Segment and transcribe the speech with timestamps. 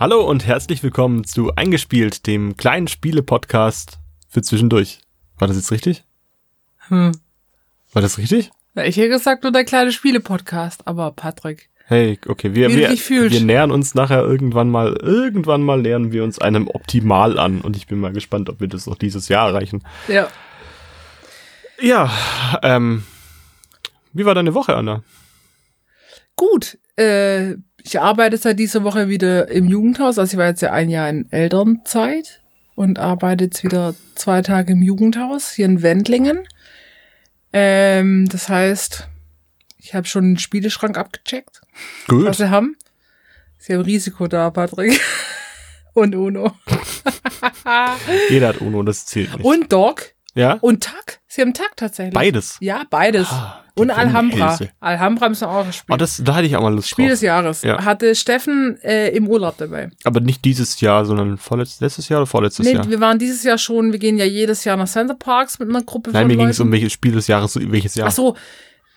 [0.00, 3.98] Hallo und herzlich willkommen zu Eingespielt, dem kleinen Spiele-Podcast
[4.28, 5.00] für zwischendurch.
[5.38, 6.04] War das jetzt richtig?
[6.86, 7.10] Hm.
[7.92, 8.52] War das richtig?
[8.74, 11.68] Na, Ich hätte gesagt, nur der kleine Spiele-Podcast, aber Patrick.
[11.86, 16.38] Hey, okay, wir, wir, wir nähern uns nachher irgendwann mal, irgendwann mal nähern wir uns
[16.38, 19.82] einem Optimal an und ich bin mal gespannt, ob wir das noch dieses Jahr erreichen.
[20.06, 20.28] Ja.
[21.80, 23.02] Ja, ähm,
[24.12, 25.02] wie war deine Woche, Anna?
[26.36, 26.78] Gut.
[26.94, 30.18] Äh, ich arbeite seit dieser Woche wieder im Jugendhaus.
[30.18, 32.40] Also ich war jetzt ja ein Jahr in Elternzeit
[32.74, 36.46] und arbeite jetzt wieder zwei Tage im Jugendhaus hier in Wendlingen.
[37.52, 39.08] Ähm, das heißt,
[39.78, 41.60] ich habe schon den Spieleschrank abgecheckt,
[42.08, 42.34] was Gut.
[42.36, 42.76] sie haben.
[43.58, 45.00] Sie haben Risiko da, Patrick.
[45.94, 46.52] Und Uno.
[48.28, 49.44] Jeder hat Uno, das zählt nicht.
[49.44, 50.12] Und Dog.
[50.34, 50.58] ja?
[50.60, 51.20] Und Tag.
[51.26, 52.14] Sie haben Tag tatsächlich.
[52.14, 52.56] Beides.
[52.60, 53.28] Ja, beides.
[53.30, 54.32] Ah, und Alhambra.
[54.32, 54.70] Wunderhälse.
[54.80, 55.94] Alhambra müssen wir auch spielen.
[55.94, 57.12] Oh, das, da hatte ich auch mal Lust Spiel drauf.
[57.12, 57.62] des Jahres.
[57.62, 57.84] Ja.
[57.84, 59.90] Hatte Steffen äh, im Urlaub dabei.
[60.04, 62.88] Aber nicht dieses Jahr, sondern vorletztes, letztes Jahr oder vorletztes Nee, Jahr?
[62.88, 65.82] wir waren dieses Jahr schon, wir gehen ja jedes Jahr nach Center Parks mit einer
[65.82, 68.08] Gruppe Nein, von mir ging es um welches Spiel des Jahres, welches Jahr.
[68.08, 68.36] Ach so,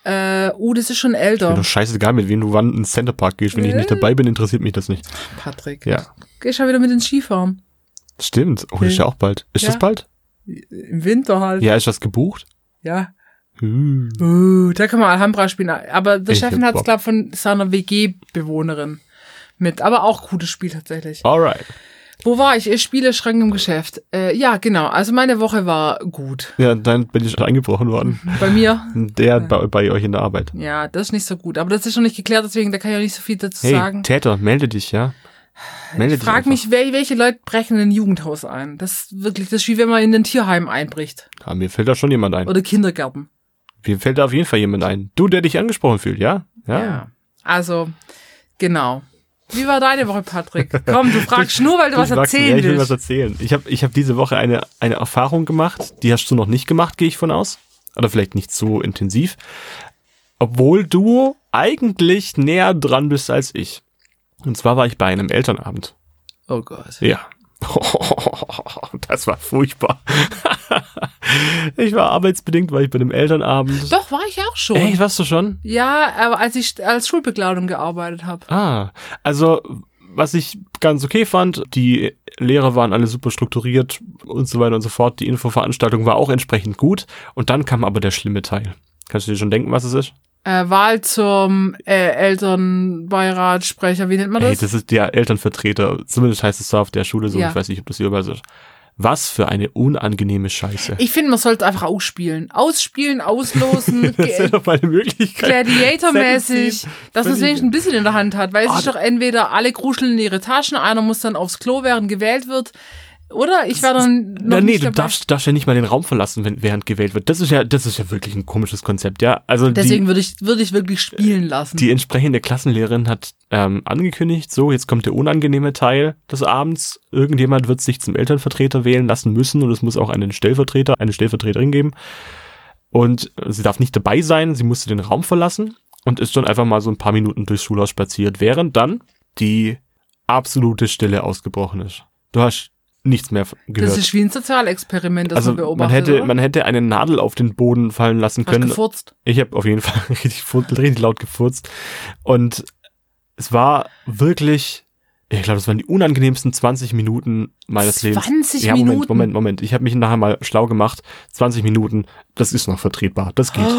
[0.04, 1.54] äh, uh, das ist schon älter.
[1.54, 3.56] doch scheißegal, mit wem du wann ins Center Park gehst.
[3.56, 5.06] Wenn ich nicht dabei bin, interessiert mich das nicht.
[5.38, 5.86] Patrick.
[5.86, 6.08] Ja.
[6.40, 7.62] Geh schon wieder mit ins Skifahren.
[8.20, 8.66] Stimmt.
[8.72, 9.46] Oh, das ist ja auch bald.
[9.54, 9.70] Ist Ja.
[9.70, 10.08] das bald?
[10.48, 11.62] Im Winter halt.
[11.62, 12.46] Ja, ist das gebucht?
[12.82, 13.10] Ja.
[13.62, 14.10] Hm.
[14.20, 15.70] Uh, da kann man Alhambra spielen.
[15.70, 19.00] Aber Steffen hab hat es, glaube von seiner WG-Bewohnerin
[19.58, 19.82] mit.
[19.82, 21.26] Aber auch gutes Spiel tatsächlich.
[21.26, 21.66] Alright.
[22.24, 22.70] Wo war ich?
[22.70, 24.02] Ich spiele Schrank im Geschäft.
[24.14, 24.88] Äh, ja, genau.
[24.88, 26.54] Also meine Woche war gut.
[26.58, 28.20] Ja, dann bin ich eingebrochen worden.
[28.40, 30.52] Bei mir Der bei, bei euch in der Arbeit.
[30.54, 31.58] Ja, das ist nicht so gut.
[31.58, 33.64] Aber das ist noch nicht geklärt, deswegen da kann ich auch nicht so viel dazu
[33.66, 34.04] Hey, sagen.
[34.04, 35.14] Täter, melde dich, ja?
[35.98, 36.30] Melde Ich dich.
[36.30, 38.78] frage mich, wel welche Leute brechen in ein Jugendhaus ein?
[38.78, 41.28] Das ist wirklich, das ist wie wenn man in ein Tierheim einbricht.
[41.46, 42.48] Ja, mir fällt da schon jemand ein.
[42.48, 43.30] Oder Kindergärten.
[43.86, 45.12] Mir fällt da auf jeden Fall jemand ein.
[45.16, 46.46] Du, der dich angesprochen fühlt, ja?
[46.68, 47.08] Ja.
[47.44, 47.90] Also,
[48.58, 49.02] genau.
[49.54, 50.70] Wie war deine Woche, Patrick?
[50.86, 53.36] Komm, du fragst nur, weil du was Ich mag's- erzählen ja, ich will was erzählen.
[53.40, 56.68] Ich habe ich hab diese Woche eine, eine Erfahrung gemacht, die hast du noch nicht
[56.68, 57.60] gemacht, gehe ich von aus.
[57.98, 59.36] Oder vielleicht nicht so intensiv.
[60.40, 63.82] Obwohl du eigentlich näher dran bist als ich.
[64.46, 65.96] Und zwar war ich bei einem Elternabend.
[66.48, 67.02] Oh Gott.
[67.02, 67.20] Ja.
[69.08, 70.02] Das war furchtbar.
[71.78, 73.90] Ich war arbeitsbedingt, war ich bei einem Elternabend.
[73.92, 74.76] Doch, war ich auch schon.
[74.76, 75.60] Echt, warst du schon?
[75.64, 78.46] Ja, aber als ich als Schulbegleitung gearbeitet habe.
[78.50, 78.92] Ah,
[79.24, 79.62] also
[80.14, 84.82] was ich ganz okay fand, die Lehrer waren alle super strukturiert und so weiter und
[84.82, 85.20] so fort.
[85.20, 87.06] Die Infoveranstaltung war auch entsprechend gut.
[87.34, 88.76] Und dann kam aber der schlimme Teil.
[89.08, 90.14] Kannst du dir schon denken, was es ist?
[90.44, 94.60] Äh, Wahl zum äh, Elternbeirat, Sprecher, wie nennt man Hey, das?
[94.62, 96.00] das ist der Elternvertreter.
[96.08, 97.40] Zumindest heißt es so auf der Schule so.
[97.40, 97.50] Ja.
[97.50, 98.42] Ich weiß nicht, ob das hier überall so ist.
[98.98, 100.96] Was für eine unangenehme Scheiße.
[101.00, 102.52] Ich finde, man sollte einfach ausspielen.
[102.52, 105.66] Ausspielen, auslosen, das wäre doch mal eine Möglichkeit.
[105.68, 108.54] Gladiator-mäßig, dass man es wenigstens ein bisschen in der Hand hat.
[108.54, 111.60] Weil es Ah, ist doch entweder alle kruscheln in ihre Taschen, einer muss dann aufs
[111.60, 112.72] Klo, während gewählt wird.
[113.34, 116.04] Oder ich war dann noch Na, nee, du darfst, darfst ja nicht mal den Raum
[116.04, 117.30] verlassen, wenn, während gewählt wird.
[117.30, 119.44] Das ist ja, das ist ja wirklich ein komisches Konzept, ja.
[119.48, 121.78] Also Deswegen die, würde ich, würde ich wirklich spielen lassen.
[121.78, 127.00] die entsprechende Klassenlehrerin hat ähm, angekündigt, so, jetzt kommt der unangenehme Teil des Abends.
[127.12, 131.14] Irgendjemand wird sich zum Elternvertreter wählen lassen müssen und es muss auch einen Stellvertreter, eine
[131.14, 131.92] Stellvertreterin geben.
[132.90, 135.76] Und sie darf nicht dabei sein, sie musste den Raum verlassen
[136.06, 139.02] und ist dann einfach mal so ein paar Minuten durchs Schulhaus spaziert, während dann
[139.40, 139.78] die
[140.28, 142.04] absolute Stille ausgebrochen ist.
[142.32, 142.72] Du hast
[143.04, 143.92] nichts mehr gehört.
[143.92, 145.96] das ist wie ein Sozialexperiment, das also man man beobachtet.
[145.98, 146.26] hätte, oder?
[146.26, 148.70] man hätte eine Nadel auf den Boden fallen lassen Hast können.
[148.70, 149.16] gefurzt.
[149.26, 151.70] Ich habe auf jeden Fall richtig, richtig laut gefurzt.
[152.24, 152.64] Und
[153.38, 154.86] es war wirklich,
[155.30, 158.26] ich glaube, das waren die unangenehmsten 20 Minuten meines Lebens.
[158.26, 159.08] 20 ja, Moment, Minuten?
[159.14, 159.62] Moment, Moment.
[159.62, 161.02] Ich habe mich nachher mal schlau gemacht.
[161.34, 163.32] 20 Minuten, das ist noch vertretbar.
[163.36, 163.66] Das geht.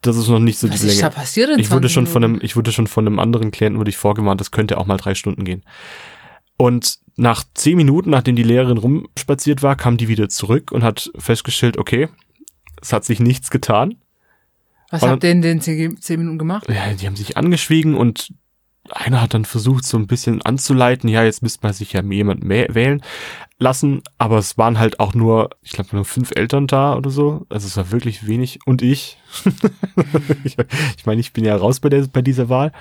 [0.00, 1.16] Das ist noch nicht so Was die ist da Länge.
[1.16, 3.80] passiert in Ich wurde 20 schon von einem, ich wurde schon von einem anderen Klienten
[3.80, 5.64] wurde ich vorgewarnt, das könnte auch mal drei Stunden gehen.
[6.56, 11.10] Und nach zehn Minuten, nachdem die Lehrerin rumspaziert war, kam die wieder zurück und hat
[11.18, 12.08] festgestellt, okay,
[12.80, 13.96] es hat sich nichts getan.
[14.90, 16.68] Was und habt ihr in den 10, 10 Minuten gemacht?
[16.68, 18.32] Ja, die haben sich angeschwiegen und
[18.90, 22.44] einer hat dann versucht, so ein bisschen anzuleiten, ja, jetzt müsste man sich ja jemand
[22.44, 23.02] mehr wählen
[23.58, 27.46] lassen, aber es waren halt auch nur, ich glaube, nur fünf Eltern da oder so.
[27.48, 28.60] Also es war wirklich wenig.
[28.64, 29.18] Und ich.
[30.44, 30.56] ich
[30.96, 32.72] ich meine, ich bin ja raus bei, der, bei dieser Wahl.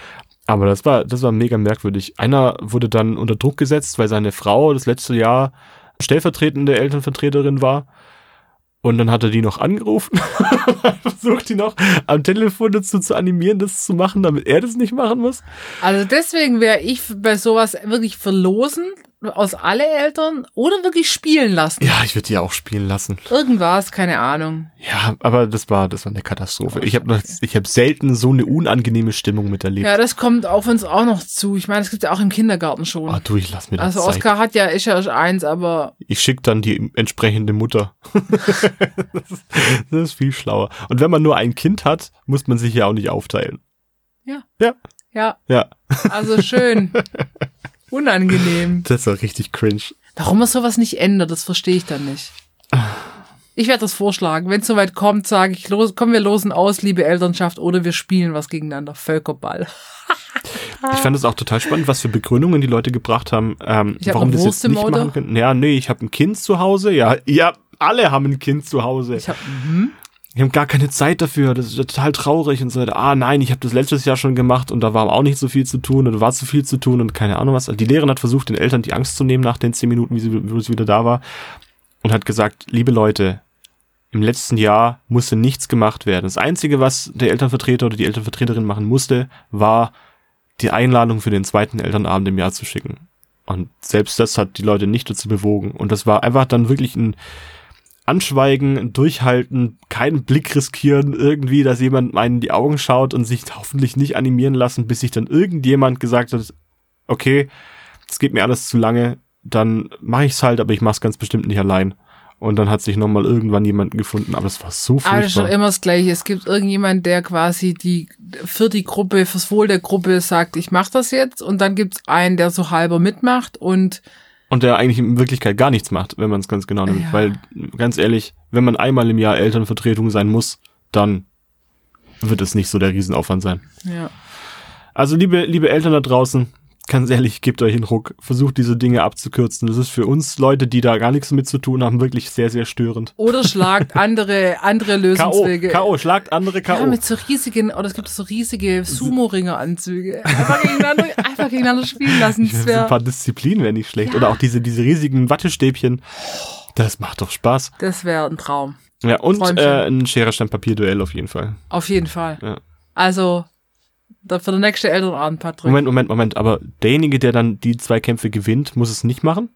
[0.48, 2.18] Aber das war, das war mega merkwürdig.
[2.18, 5.52] Einer wurde dann unter Druck gesetzt, weil seine Frau das letzte Jahr
[6.02, 7.88] stellvertretende Elternvertreterin war.
[8.82, 10.18] Und dann hat er die noch angerufen,
[11.02, 14.94] versucht die noch am Telefon dazu zu animieren, das zu machen, damit er das nicht
[14.94, 15.44] machen muss.
[15.82, 18.86] Also deswegen wäre ich bei sowas wirklich verlosen,
[19.22, 21.84] aus alle Eltern oder wirklich spielen lassen.
[21.84, 23.18] Ja, ich würde die auch spielen lassen.
[23.30, 24.70] Irgendwas, keine Ahnung.
[24.78, 26.82] Ja, aber das war, das war eine Katastrophe.
[26.82, 29.88] Ich habe ich habe selten so eine unangenehme Stimmung miterlebt.
[29.88, 31.58] Ja, das kommt auf uns auch noch zu.
[31.58, 33.10] Ich meine, das gibt ja auch im Kindergarten schon.
[33.10, 34.18] Ah, du, ich lass mir das also Zeit.
[34.18, 37.96] Oskar hat ja, ist ja eins, aber Ich schick dann die entsprechende Mutter.
[38.14, 39.46] das, ist,
[39.90, 40.70] das ist viel schlauer.
[40.90, 43.62] Und wenn man nur ein Kind hat, muss man sich ja auch nicht aufteilen.
[44.26, 44.44] Ja.
[44.62, 44.76] Ja.
[45.12, 45.70] ja, Ja.
[46.10, 46.92] also schön.
[47.90, 48.84] Unangenehm.
[48.88, 49.82] Das war richtig cringe.
[50.16, 52.32] Warum man sowas nicht ändert, das verstehe ich dann nicht.
[53.56, 54.50] Ich werde das vorschlagen.
[54.50, 57.92] Wenn es soweit kommt, sage ich, los, kommen wir losen aus, liebe Elternschaft, oder wir
[57.92, 58.96] spielen was gegeneinander.
[58.96, 59.68] Völkerball.
[60.94, 64.14] Ich fand es auch total spannend, was für Begründungen die Leute gebracht haben, ähm, hab
[64.14, 65.36] warum das jetzt nicht machen können.
[65.36, 66.92] Ja, nee, ich habe ein Kind zu Hause.
[66.92, 69.16] Ja, ja, alle haben ein Kind zu Hause.
[69.16, 69.92] Ich habe mhm.
[70.38, 72.96] Wir haben gar keine Zeit dafür, das ist total traurig und so weiter.
[72.96, 75.48] Ah nein, ich habe das letztes Jahr schon gemacht und da war auch nicht so
[75.48, 77.70] viel zu tun oder war zu viel zu tun und keine Ahnung was.
[77.70, 80.14] Also die Lehrerin hat versucht, den Eltern die Angst zu nehmen nach den zehn Minuten,
[80.14, 81.22] wie sie, wo sie wieder da war
[82.04, 83.42] und hat gesagt, liebe Leute,
[84.12, 86.26] im letzten Jahr musste nichts gemacht werden.
[86.26, 89.92] Das Einzige, was der Elternvertreter oder die Elternvertreterin machen musste, war
[90.62, 92.98] die Einladung für den zweiten Elternabend im Jahr zu schicken.
[93.48, 95.72] Und selbst das hat die Leute nicht dazu bewogen.
[95.72, 97.16] Und das war einfach dann wirklich ein
[98.08, 103.44] Anschweigen, Durchhalten, keinen Blick riskieren, irgendwie, dass jemand einen in die Augen schaut und sich
[103.54, 106.54] hoffentlich nicht animieren lassen, bis sich dann irgendjemand gesagt hat,
[107.08, 107.50] okay,
[108.08, 111.48] das geht mir alles zu lange, dann mache ich's halt, aber ich mach's ganz bestimmt
[111.48, 111.96] nicht allein.
[112.40, 115.34] Und dann hat sich nochmal irgendwann jemanden gefunden, aber das war so Aber das ist
[115.34, 115.54] furchtbar.
[115.54, 116.12] immer das Gleiche.
[116.12, 118.08] Es gibt irgendjemand, der quasi die
[118.46, 121.42] für die Gruppe, fürs Wohl der Gruppe sagt, ich mache das jetzt.
[121.42, 124.02] Und dann gibt's einen, der so halber mitmacht und
[124.50, 127.02] Und der eigentlich in Wirklichkeit gar nichts macht, wenn man es ganz genau nimmt.
[127.02, 127.14] Ja.
[127.14, 127.34] Weil,
[127.76, 130.60] ganz ehrlich, wenn man einmal im Jahr Elternvertretung sein muss,
[130.92, 131.26] dann
[132.22, 133.62] wird es nicht so der Riesenaufwand sein.
[133.84, 134.10] ja.
[134.94, 136.48] Also liebe, liebe Eltern da draußen,
[136.88, 138.16] ganz ehrlich, gebt euch einen Ruck.
[138.20, 139.68] Versucht diese Dinge abzukürzen.
[139.68, 142.50] Das ist für uns Leute, die da gar nichts mit zu tun haben, wirklich sehr,
[142.50, 143.14] sehr störend.
[143.18, 145.02] Oder schlagt andere, andere K.O.
[145.02, 145.68] Lösungswege.
[145.70, 145.98] K.O.
[145.98, 146.88] Schlagt andere Ja, K.O.
[146.88, 150.26] mit so riesigen, oder es gibt so riesige Sumo-Ringer-Anzüge.
[150.26, 152.44] Einfach gegeneinander, einfach gegeneinander spielen lassen.
[152.46, 154.12] Ich Das finde, ein wäre paar Disziplinen wäre nicht schlecht.
[154.14, 154.18] Ja.
[154.18, 156.02] Oder auch diese, diese riesigen Wattestäbchen.
[156.76, 157.72] Das macht doch Spaß.
[157.80, 158.76] das wär ein Traum.
[159.04, 159.58] Ja, und Träumchen.
[159.58, 161.56] äh, ein Schere, Stein, Papier Duell auf jeden Fall.
[161.70, 162.38] Auf jeden Fall.
[162.42, 162.58] Ja.
[162.96, 163.46] Also,
[164.28, 165.66] für den nächsten Elternabend, Patrick.
[165.66, 166.38] Moment, Moment, Moment.
[166.38, 169.50] Aber derjenige, der dann die zwei Kämpfe gewinnt, muss es nicht machen?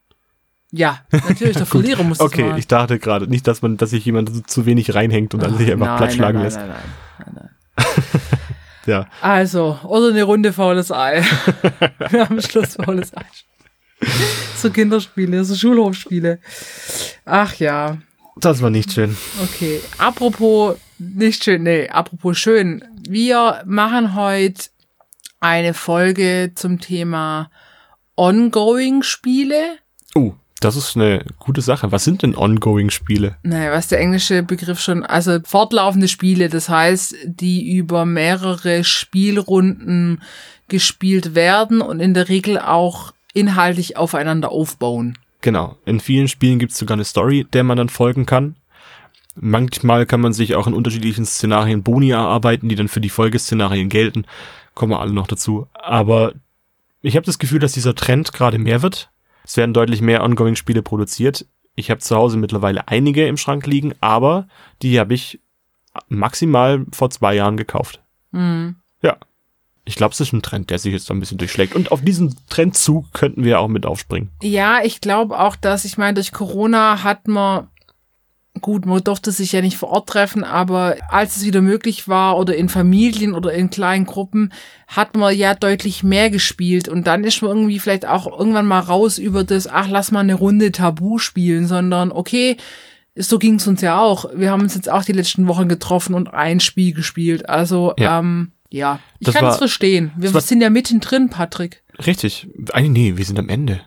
[0.72, 2.58] Ja, natürlich, der Verlierer muss Okay, machen.
[2.60, 5.70] ich dachte gerade nicht, dass man, dass sich jemand zu- wenig reinhängt und dann sich
[5.72, 6.58] einfach Nein, platt schlagen nein, lässt.
[6.58, 6.80] Nein, nein,
[7.20, 8.22] nein, nein, nein.
[8.88, 9.06] Ja.
[9.22, 11.22] Also, oder eine Runde faules Ei.
[12.10, 13.26] Wir haben am Schluss faules Ei.
[14.58, 16.40] So Kinderspiele, so Schulhofspiele.
[17.26, 17.98] Ach ja,
[18.38, 19.16] Das war nicht schön.
[19.44, 19.80] okay.
[20.00, 22.84] Apropos nicht schön, nee, apropos schön.
[23.08, 24.70] Wir machen heute
[25.40, 27.50] eine Folge zum Thema
[28.16, 29.78] Ongoing-Spiele.
[30.14, 31.92] Oh, das ist eine gute Sache.
[31.92, 33.38] Was sind denn Ongoing-Spiele?
[33.42, 40.22] Naja, was der englische Begriff schon, also fortlaufende Spiele, das heißt, die über mehrere Spielrunden
[40.68, 45.18] gespielt werden und in der Regel auch inhaltlich aufeinander aufbauen.
[45.42, 45.78] Genau.
[45.86, 48.56] In vielen Spielen gibt es sogar eine Story, der man dann folgen kann.
[49.36, 53.90] Manchmal kann man sich auch in unterschiedlichen Szenarien Boni erarbeiten, die dann für die Folgeszenarien
[53.90, 54.26] gelten.
[54.74, 55.68] Kommen wir alle noch dazu.
[55.74, 56.34] Aber
[57.02, 59.10] ich habe das Gefühl, dass dieser Trend gerade mehr wird.
[59.44, 61.46] Es werden deutlich mehr Ongoing-Spiele produziert.
[61.76, 64.48] Ich habe zu Hause mittlerweile einige im Schrank liegen, aber
[64.82, 65.40] die habe ich
[66.10, 68.02] maximal vor zwei Jahren gekauft.
[68.32, 68.76] Hm.
[69.02, 69.18] Ja.
[69.84, 71.76] Ich glaube, es ist ein Trend, der sich jetzt ein bisschen durchschlägt.
[71.76, 74.30] Und auf diesen Trendzug könnten wir auch mit aufspringen.
[74.44, 77.68] Ja, ich glaube auch, dass, ich meine, durch Corona hat man,
[78.60, 82.38] gut, man durfte sich ja nicht vor Ort treffen, aber als es wieder möglich war
[82.38, 84.52] oder in Familien oder in kleinen Gruppen,
[84.88, 88.80] hat man ja deutlich mehr gespielt und dann ist man irgendwie vielleicht auch irgendwann mal
[88.80, 92.58] raus über das, ach, lass mal eine Runde Tabu spielen, sondern okay,
[93.16, 94.26] so ging es uns ja auch.
[94.36, 97.50] Wir haben uns jetzt auch die letzten Wochen getroffen und ein Spiel gespielt.
[97.50, 98.20] Also, Ja.
[98.20, 100.12] ähm, ja, ich Das kann es verstehen.
[100.16, 101.84] Wir sind ja mittendrin, Patrick.
[102.06, 102.48] Richtig.
[102.72, 103.82] Eigentlich, nee, wir sind am Ende.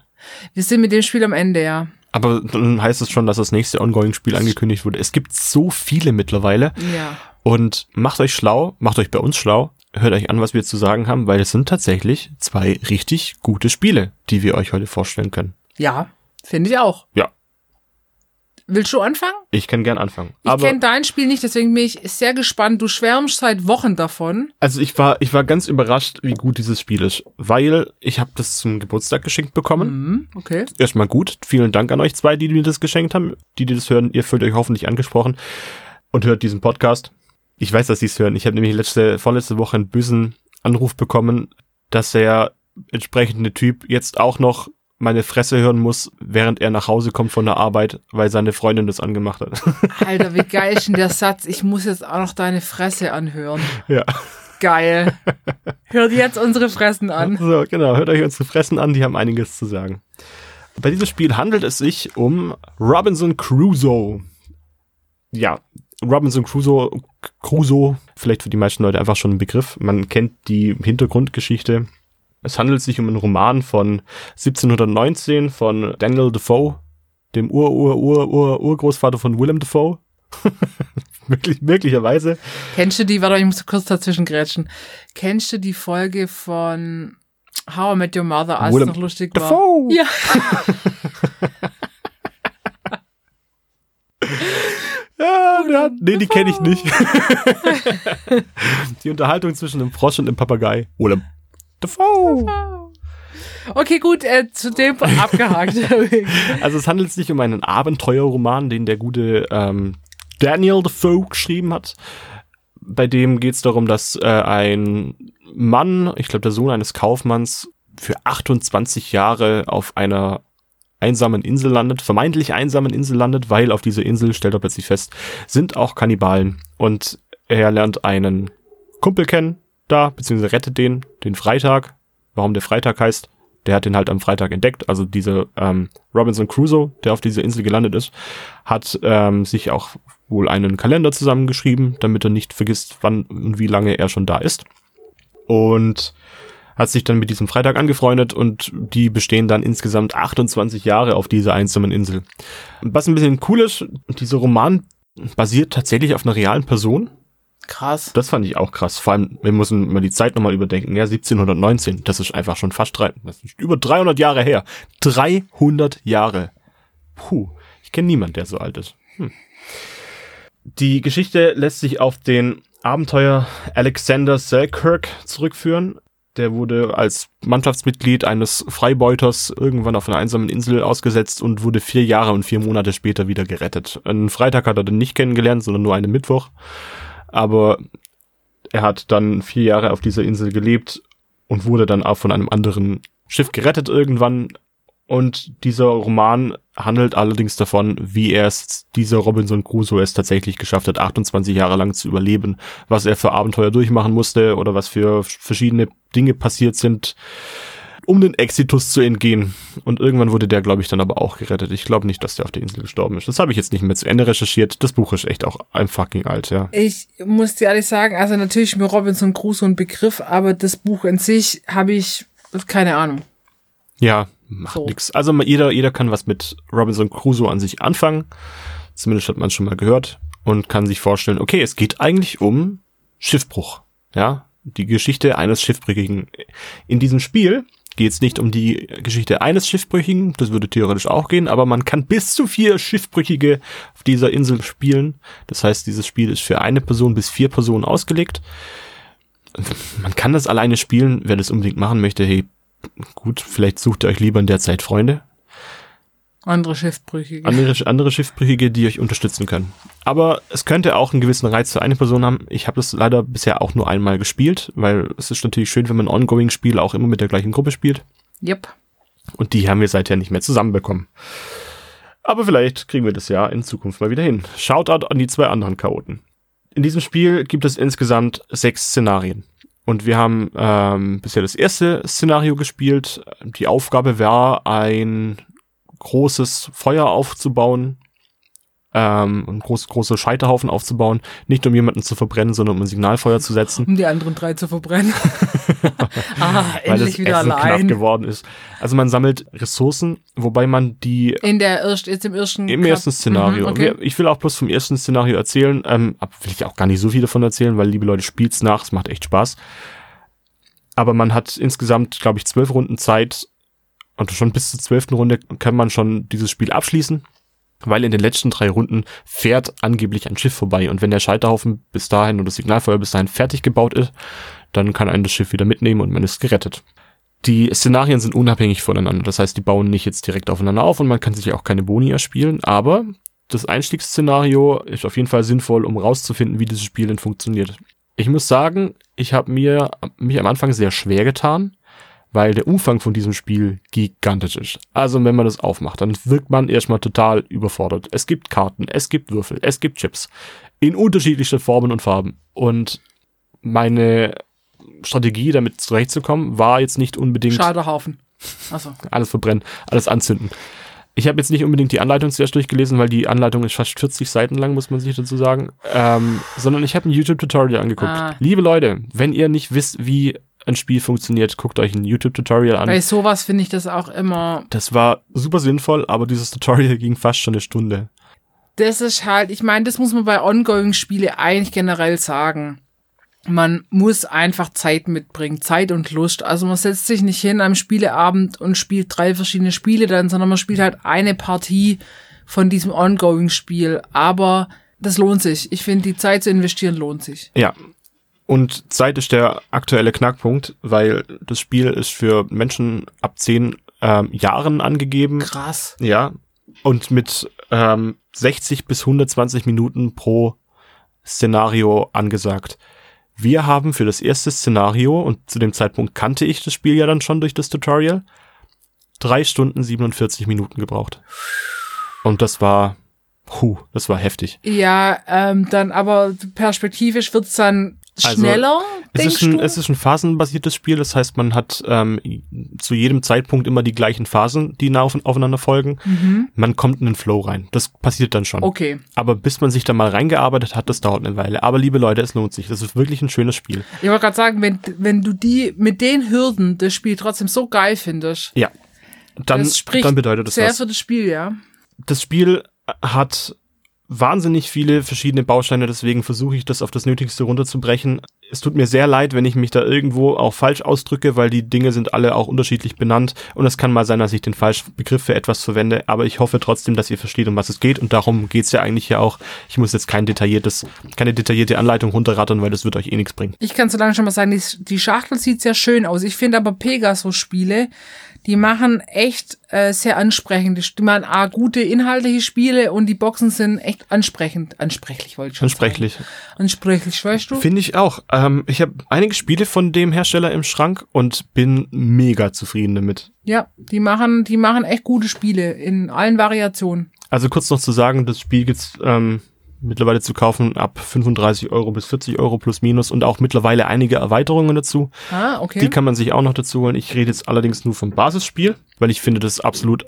[0.52, 1.88] Wir sind mit dem Spiel am Ende, ja.
[2.14, 5.00] Aber dann heißt es schon, dass das nächste Ongoing-Spiel angekündigt wurde.
[5.00, 6.72] Es gibt so viele mittlerweile.
[6.94, 7.16] Ja.
[7.42, 10.76] Und macht euch schlau, macht euch bei uns schlau, hört euch an, was wir zu
[10.76, 15.32] sagen haben, weil es sind tatsächlich zwei richtig gute Spiele, die wir euch heute vorstellen
[15.32, 15.54] können.
[15.76, 16.06] Ja,
[16.44, 17.08] finde ich auch.
[17.16, 17.32] Ja.
[18.66, 19.34] Willst du anfangen?
[19.50, 20.34] Ich kann gern anfangen.
[20.42, 22.80] Ich kenne dein Spiel nicht, deswegen bin ich sehr gespannt.
[22.80, 24.52] Du schwärmst seit Wochen davon.
[24.58, 28.30] also ich war, ich war ganz überrascht, wie gut dieses Spiel ist, weil ich habe
[28.34, 29.88] das zum Geburtstag geschenkt bekommen.
[29.90, 30.64] Mhm, okay.
[30.78, 31.36] Erstmal gut.
[31.44, 33.34] Vielen Dank an euch zwei, die mir das geschenkt haben.
[33.58, 35.36] Die, die das hören, ihr fühlt euch hoffentlich angesprochen
[36.10, 37.12] und hört diesen Podcast.
[37.56, 38.34] Ich weiß, dass sie es hören.
[38.34, 41.50] Ich habe nämlich letzte, vorletzte Woche einen bösen Anruf bekommen,
[41.90, 42.52] dass der
[42.90, 44.68] entsprechende Typ jetzt auch noch
[45.04, 48.88] meine Fresse hören muss, während er nach Hause kommt von der Arbeit, weil seine Freundin
[48.88, 49.62] das angemacht hat.
[50.06, 51.44] Alter, wie geil ist denn der Satz?
[51.44, 53.60] Ich muss jetzt auch noch deine Fresse anhören.
[53.86, 54.04] Ja.
[54.58, 55.16] Geil.
[55.84, 57.36] Hört jetzt unsere Fressen an.
[57.36, 60.00] So, genau, hört euch unsere Fressen an, die haben einiges zu sagen.
[60.80, 64.22] Bei diesem Spiel handelt es sich um Robinson Crusoe.
[65.30, 65.60] Ja,
[66.02, 66.90] Robinson Crusoe,
[67.42, 69.76] Crusoe, vielleicht für die meisten Leute einfach schon ein Begriff.
[69.80, 71.86] Man kennt die Hintergrundgeschichte.
[72.44, 76.78] Es handelt sich um einen Roman von 1719 von Daniel Defoe,
[77.34, 79.98] dem Ur-Ur-Ur-Ur-Urgroßvater von Willem Defoe.
[81.26, 82.36] Möglich, möglicherweise.
[82.74, 84.68] Kennst du die, warte, ich muss kurz dazwischen grätschen.
[85.14, 87.16] Kennst du die Folge von
[87.74, 89.88] How I Met Your Mother, als Willem es noch lustig Dafoe.
[89.88, 89.90] war?
[89.90, 90.04] Ja.
[95.16, 96.84] Ja, ja, nee, die kenne ich nicht.
[99.04, 100.88] die Unterhaltung zwischen dem Frosch und dem Papagei.
[100.98, 101.22] Willem
[101.80, 102.46] Dafoe.
[103.74, 105.76] Okay, gut, äh, zu dem abgehakt.
[106.60, 109.96] Also es handelt sich um einen Abenteuerroman, den der gute ähm,
[110.38, 111.94] Daniel Defoe geschrieben hat.
[112.80, 115.14] Bei dem geht es darum, dass äh, ein
[115.54, 120.42] Mann, ich glaube der Sohn eines Kaufmanns, für 28 Jahre auf einer
[121.00, 125.12] einsamen Insel landet, vermeintlich einsamen Insel landet, weil auf dieser Insel, stellt er plötzlich fest,
[125.46, 126.60] sind auch Kannibalen.
[126.76, 128.50] Und er lernt einen
[129.00, 131.94] Kumpel kennen da, beziehungsweise rettet den, den Freitag.
[132.34, 133.28] Warum der Freitag heißt,
[133.66, 134.88] der hat den halt am Freitag entdeckt.
[134.88, 138.12] Also dieser ähm, Robinson Crusoe, der auf dieser Insel gelandet ist,
[138.64, 139.90] hat ähm, sich auch
[140.28, 144.38] wohl einen Kalender zusammengeschrieben, damit er nicht vergisst, wann und wie lange er schon da
[144.38, 144.64] ist.
[145.46, 146.14] Und
[146.76, 151.28] hat sich dann mit diesem Freitag angefreundet und die bestehen dann insgesamt 28 Jahre auf
[151.28, 152.22] dieser einsamen Insel.
[152.82, 153.86] Was ein bisschen cool ist,
[154.18, 154.84] dieser Roman
[155.36, 157.10] basiert tatsächlich auf einer realen Person.
[157.66, 158.12] Krass.
[158.12, 158.98] Das fand ich auch krass.
[158.98, 160.96] Vor allem, wir müssen mal die Zeit nochmal überdenken.
[160.96, 164.64] Ja, 1719, das ist einfach schon fast drei, das ist über 300 Jahre her.
[165.00, 166.50] 300 Jahre.
[167.14, 167.50] Puh,
[167.82, 168.96] ich kenne niemanden, der so alt ist.
[169.16, 169.32] Hm.
[170.64, 175.98] Die Geschichte lässt sich auf den Abenteuer Alexander Selkirk zurückführen.
[176.36, 182.04] Der wurde als Mannschaftsmitglied eines Freibeuters irgendwann auf einer einsamen Insel ausgesetzt und wurde vier
[182.04, 184.00] Jahre und vier Monate später wieder gerettet.
[184.04, 186.50] Einen Freitag hat er dann nicht kennengelernt, sondern nur einen Mittwoch.
[187.34, 187.78] Aber
[188.72, 191.02] er hat dann vier Jahre auf dieser Insel gelebt
[191.48, 194.48] und wurde dann auch von einem anderen Schiff gerettet irgendwann.
[195.06, 200.86] Und dieser Roman handelt allerdings davon, wie er es, dieser Robinson Crusoe es tatsächlich geschafft
[200.86, 205.24] hat, 28 Jahre lang zu überleben, was er für Abenteuer durchmachen musste oder was für
[205.24, 207.16] verschiedene Dinge passiert sind,
[208.06, 209.54] um den Exitus zu entgehen.
[209.84, 211.72] Und irgendwann wurde der, glaube ich, dann aber auch gerettet.
[211.72, 213.28] Ich glaube nicht, dass der auf der Insel gestorben ist.
[213.28, 214.82] Das habe ich jetzt nicht mehr zu Ende recherchiert.
[214.82, 216.68] Das Buch ist echt auch ein fucking alt, ja.
[216.72, 220.76] Ich muss dir ehrlich sagen, also natürlich ist mir Robinson Crusoe ein Begriff, aber das
[220.76, 222.26] Buch in sich habe ich
[222.66, 223.22] keine Ahnung.
[223.98, 224.86] Ja, macht So.
[224.86, 225.10] nix.
[225.10, 228.24] Also jeder, jeder kann was mit Robinson Crusoe an sich anfangen.
[228.94, 232.80] Zumindest hat man schon mal gehört und kann sich vorstellen, okay, es geht eigentlich um
[233.18, 233.82] Schiffbruch.
[234.14, 236.28] Ja, die Geschichte eines Schiffbrüchigen.
[236.86, 237.64] In diesem Spiel
[237.96, 241.84] geht es nicht um die Geschichte eines Schiffbrüchigen, das würde theoretisch auch gehen, aber man
[241.84, 243.60] kann bis zu vier Schiffbrüchige
[243.94, 245.14] auf dieser Insel spielen.
[245.46, 248.40] Das heißt, dieses Spiel ist für eine Person bis vier Personen ausgelegt.
[250.02, 252.44] Man kann das alleine spielen, wer das unbedingt machen möchte, hey,
[253.14, 255.22] gut, vielleicht sucht ihr euch lieber in der Zeit Freunde,
[256.46, 257.46] Andere Schiffbrüchige.
[257.48, 259.72] andere, andere Schiffbrüchige, die euch unterstützen können.
[260.04, 262.46] Aber es könnte auch einen gewissen Reiz für eine Person haben.
[262.50, 265.96] Ich habe das leider bisher auch nur einmal gespielt, weil es ist natürlich schön, wenn
[265.96, 268.04] man ein Ongoing-Spiel auch immer mit der gleichen Gruppe spielt.
[268.42, 268.68] Yep.
[269.36, 271.08] Und die haben wir seither nicht mehr zusammenbekommen.
[272.22, 274.42] Aber vielleicht kriegen wir das ja in Zukunft mal wieder hin.
[274.56, 276.20] Shoutout an die zwei anderen Chaoten.
[276.74, 279.44] In diesem Spiel gibt es insgesamt sechs Szenarien.
[279.86, 283.22] Und wir haben ähm, bisher das erste Szenario gespielt.
[283.44, 285.38] Die Aufgabe war, ein
[285.98, 287.98] großes Feuer aufzubauen,
[288.96, 293.40] ähm, ein groß, großer Scheiterhaufen aufzubauen, nicht um jemanden zu verbrennen, sondern um ein Signalfeuer
[293.40, 295.12] zu setzen, Um die anderen drei zu verbrennen.
[296.40, 297.88] ah, weil endlich wieder Essen knapp allein.
[297.88, 298.44] geworden ist.
[298.80, 302.90] Also man sammelt Ressourcen, wobei man die In der erst, jetzt im ersten Im Kap-
[302.90, 303.64] ersten Szenario.
[303.66, 303.94] Mhm, okay.
[304.00, 307.00] Ich will auch bloß vom ersten Szenario erzählen, ähm, aber will ich auch gar nicht
[307.00, 309.56] so viel davon erzählen, weil liebe Leute, spielt's nach, es macht echt Spaß.
[310.94, 313.48] Aber man hat insgesamt, glaube ich, zwölf Runden Zeit
[314.16, 317.24] und schon bis zur zwölften Runde kann man schon dieses Spiel abschließen,
[317.84, 321.84] weil in den letzten drei Runden fährt angeblich ein Schiff vorbei und wenn der Scheiterhaufen
[321.92, 324.12] bis dahin oder das Signalfeuer bis dahin fertig gebaut ist,
[324.72, 326.82] dann kann ein das Schiff wieder mitnehmen und man ist gerettet.
[327.46, 331.08] Die Szenarien sind unabhängig voneinander, das heißt, die bauen nicht jetzt direkt aufeinander auf und
[331.08, 333.04] man kann sich auch keine Boni erspielen, aber
[333.48, 337.76] das Einstiegsszenario ist auf jeden Fall sinnvoll, um rauszufinden, wie dieses Spiel denn funktioniert.
[338.16, 341.76] Ich muss sagen, ich habe mir mich am Anfang sehr schwer getan,
[342.34, 344.80] weil der Umfang von diesem Spiel gigantisch ist.
[344.92, 348.08] Also wenn man das aufmacht, dann wirkt man erstmal total überfordert.
[348.10, 350.28] Es gibt Karten, es gibt Würfel, es gibt Chips
[350.80, 352.38] in unterschiedlichen Formen und Farben.
[352.52, 353.00] Und
[353.62, 354.34] meine
[355.04, 358.18] Strategie, damit zurechtzukommen, war jetzt nicht unbedingt Scheiterhaufen.
[358.70, 358.92] Achso.
[359.10, 360.50] alles verbrennen, alles anzünden.
[361.14, 364.28] Ich habe jetzt nicht unbedingt die Anleitung zuerst durchgelesen, weil die Anleitung ist fast 40
[364.28, 365.68] Seiten lang, muss man sich dazu sagen.
[365.92, 368.10] Ähm, sondern ich habe ein YouTube-Tutorial angeguckt.
[368.10, 368.34] Ah.
[368.40, 370.36] Liebe Leute, wenn ihr nicht wisst, wie
[370.66, 372.86] ein Spiel funktioniert, guckt euch ein YouTube-Tutorial an.
[372.86, 374.64] Bei sowas finde ich das auch immer.
[374.70, 378.08] Das war super sinnvoll, aber dieses Tutorial ging fast schon eine Stunde.
[378.76, 382.80] Das ist halt, ich meine, das muss man bei Ongoing-Spiele eigentlich generell sagen.
[383.46, 386.42] Man muss einfach Zeit mitbringen, Zeit und Lust.
[386.42, 390.48] Also man setzt sich nicht hin am Spieleabend und spielt drei verschiedene Spiele dann, sondern
[390.48, 391.98] man spielt halt eine Partie
[392.46, 394.00] von diesem Ongoing-Spiel.
[394.12, 394.68] Aber
[394.98, 395.70] das lohnt sich.
[395.72, 397.52] Ich finde, die Zeit zu investieren lohnt sich.
[397.54, 397.74] Ja.
[398.46, 404.28] Und Zeit ist der aktuelle Knackpunkt, weil das Spiel ist für Menschen ab 10 ähm,
[404.32, 405.38] Jahren angegeben.
[405.38, 405.96] Krass.
[405.98, 406.32] Ja.
[406.82, 410.56] Und mit ähm, 60 bis 120 Minuten pro
[411.24, 412.78] Szenario angesagt.
[413.36, 417.06] Wir haben für das erste Szenario, und zu dem Zeitpunkt kannte ich das Spiel ja
[417.06, 418.24] dann schon durch das Tutorial,
[419.18, 421.22] drei Stunden 47 Minuten gebraucht.
[422.22, 422.96] Und das war,
[423.46, 424.60] puh, das war heftig.
[424.62, 428.80] Ja, ähm, dann aber perspektivisch wird's dann Also, schneller,
[429.12, 432.20] Es ist, ein, es ist ein phasenbasiertes Spiel, das heißt, man hat ähm,
[432.78, 435.98] zu jedem Zeitpunkt immer die gleichen Phasen, die nah auf, aufeinander folgen.
[436.54, 437.66] Man kommt in den Flow rein.
[437.72, 438.60] Das passiert dann schon.
[438.60, 438.64] Mhm.
[438.64, 439.00] okay.
[439.16, 441.62] Aber bis man sich da mal reingearbeitet hat, das dauert eine Weile.
[441.64, 442.68] Aber liebe Leute, es lohnt sich.
[442.68, 443.84] Das ist wirklich ein schönes Spiel.
[444.00, 447.66] Ich wollte gerade sagen, wenn, wenn du die mit den Hürden das Spiel trotzdem so
[447.68, 448.70] geil findest, Ja.
[449.44, 450.76] Dann, das spricht dann bedeutet das sehr was.
[450.76, 451.52] für das Spiel, ja.
[452.06, 452.62] Das Spiel
[453.02, 453.56] hat
[454.08, 458.20] wahnsinnig viele verschiedene Bausteine, deswegen versuche ich das auf das Nötigste runterzubrechen.
[458.50, 461.62] Es tut mir sehr leid, wenn ich mich da irgendwo auch falsch ausdrücke, weil die
[461.68, 464.94] Dinge sind alle auch unterschiedlich benannt und es kann mal sein, dass ich den falschen
[464.94, 467.98] Begriff für etwas verwende, aber ich hoffe trotzdem, dass ihr versteht, um was es geht
[467.98, 469.38] und darum geht's ja eigentlich ja auch.
[469.68, 473.32] Ich muss jetzt kein detailliertes, keine detaillierte Anleitung runterrattern, weil das wird euch eh nichts
[473.32, 473.54] bringen.
[473.58, 476.22] Ich kann so lange schon mal sagen, die, die Schachtel sieht sehr schön aus.
[476.22, 477.88] Ich finde aber Pegasus-Spiele,
[478.46, 480.98] die machen echt äh, sehr ansprechend.
[480.98, 484.78] Die machen A, gute inhaltliche Spiele und die Boxen sind echt ansprechend.
[484.80, 486.14] Ansprechlich wollte ich schon Ansprechlich.
[486.14, 486.24] sagen.
[486.56, 487.56] Ansprechlich, weißt du?
[487.56, 488.22] Finde ich auch.
[488.30, 493.32] Ähm, ich habe einige Spiele von dem Hersteller im Schrank und bin mega zufrieden damit.
[493.44, 497.10] Ja, die machen, die machen echt gute Spiele in allen Variationen.
[497.30, 499.40] Also kurz noch zu sagen, das Spiel gibt's ähm,
[499.84, 504.16] mittlerweile zu kaufen ab 35 Euro bis 40 Euro plus minus und auch mittlerweile einige
[504.16, 505.10] Erweiterungen dazu.
[505.30, 505.80] Ah, okay.
[505.80, 506.96] Die kann man sich auch noch dazu holen.
[506.96, 510.04] Ich rede jetzt allerdings nur vom Basisspiel, weil ich finde das absolut.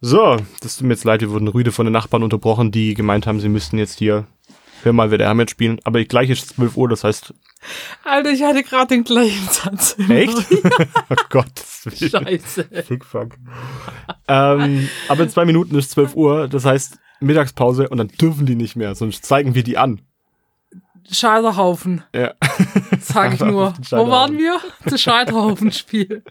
[0.00, 3.26] So, das tut mir jetzt leid, wir wurden rüde von den Nachbarn unterbrochen, die gemeint
[3.26, 4.26] haben, sie müssten jetzt hier,
[4.82, 5.78] hör mal, wer der Hammer spielen.
[5.84, 7.32] Aber gleich ist 12 Uhr, das heißt,
[8.04, 9.96] Alter, ich hatte gerade den gleichen Satz.
[10.08, 10.36] echt?
[11.10, 11.52] oh Gott.
[11.84, 12.64] Scheiße.
[12.84, 13.36] Fick, fuck.
[14.28, 18.54] ähm, aber in zwei Minuten ist 12 Uhr, das heißt Mittagspause und dann dürfen die
[18.56, 20.00] nicht mehr, sonst zeigen wir die an.
[21.10, 22.34] Scheiterhaufen, Ja.
[23.00, 23.74] sag ich nur.
[23.90, 24.58] Wo waren wir?
[24.84, 26.22] Das Scheiterhaufen-Spiel.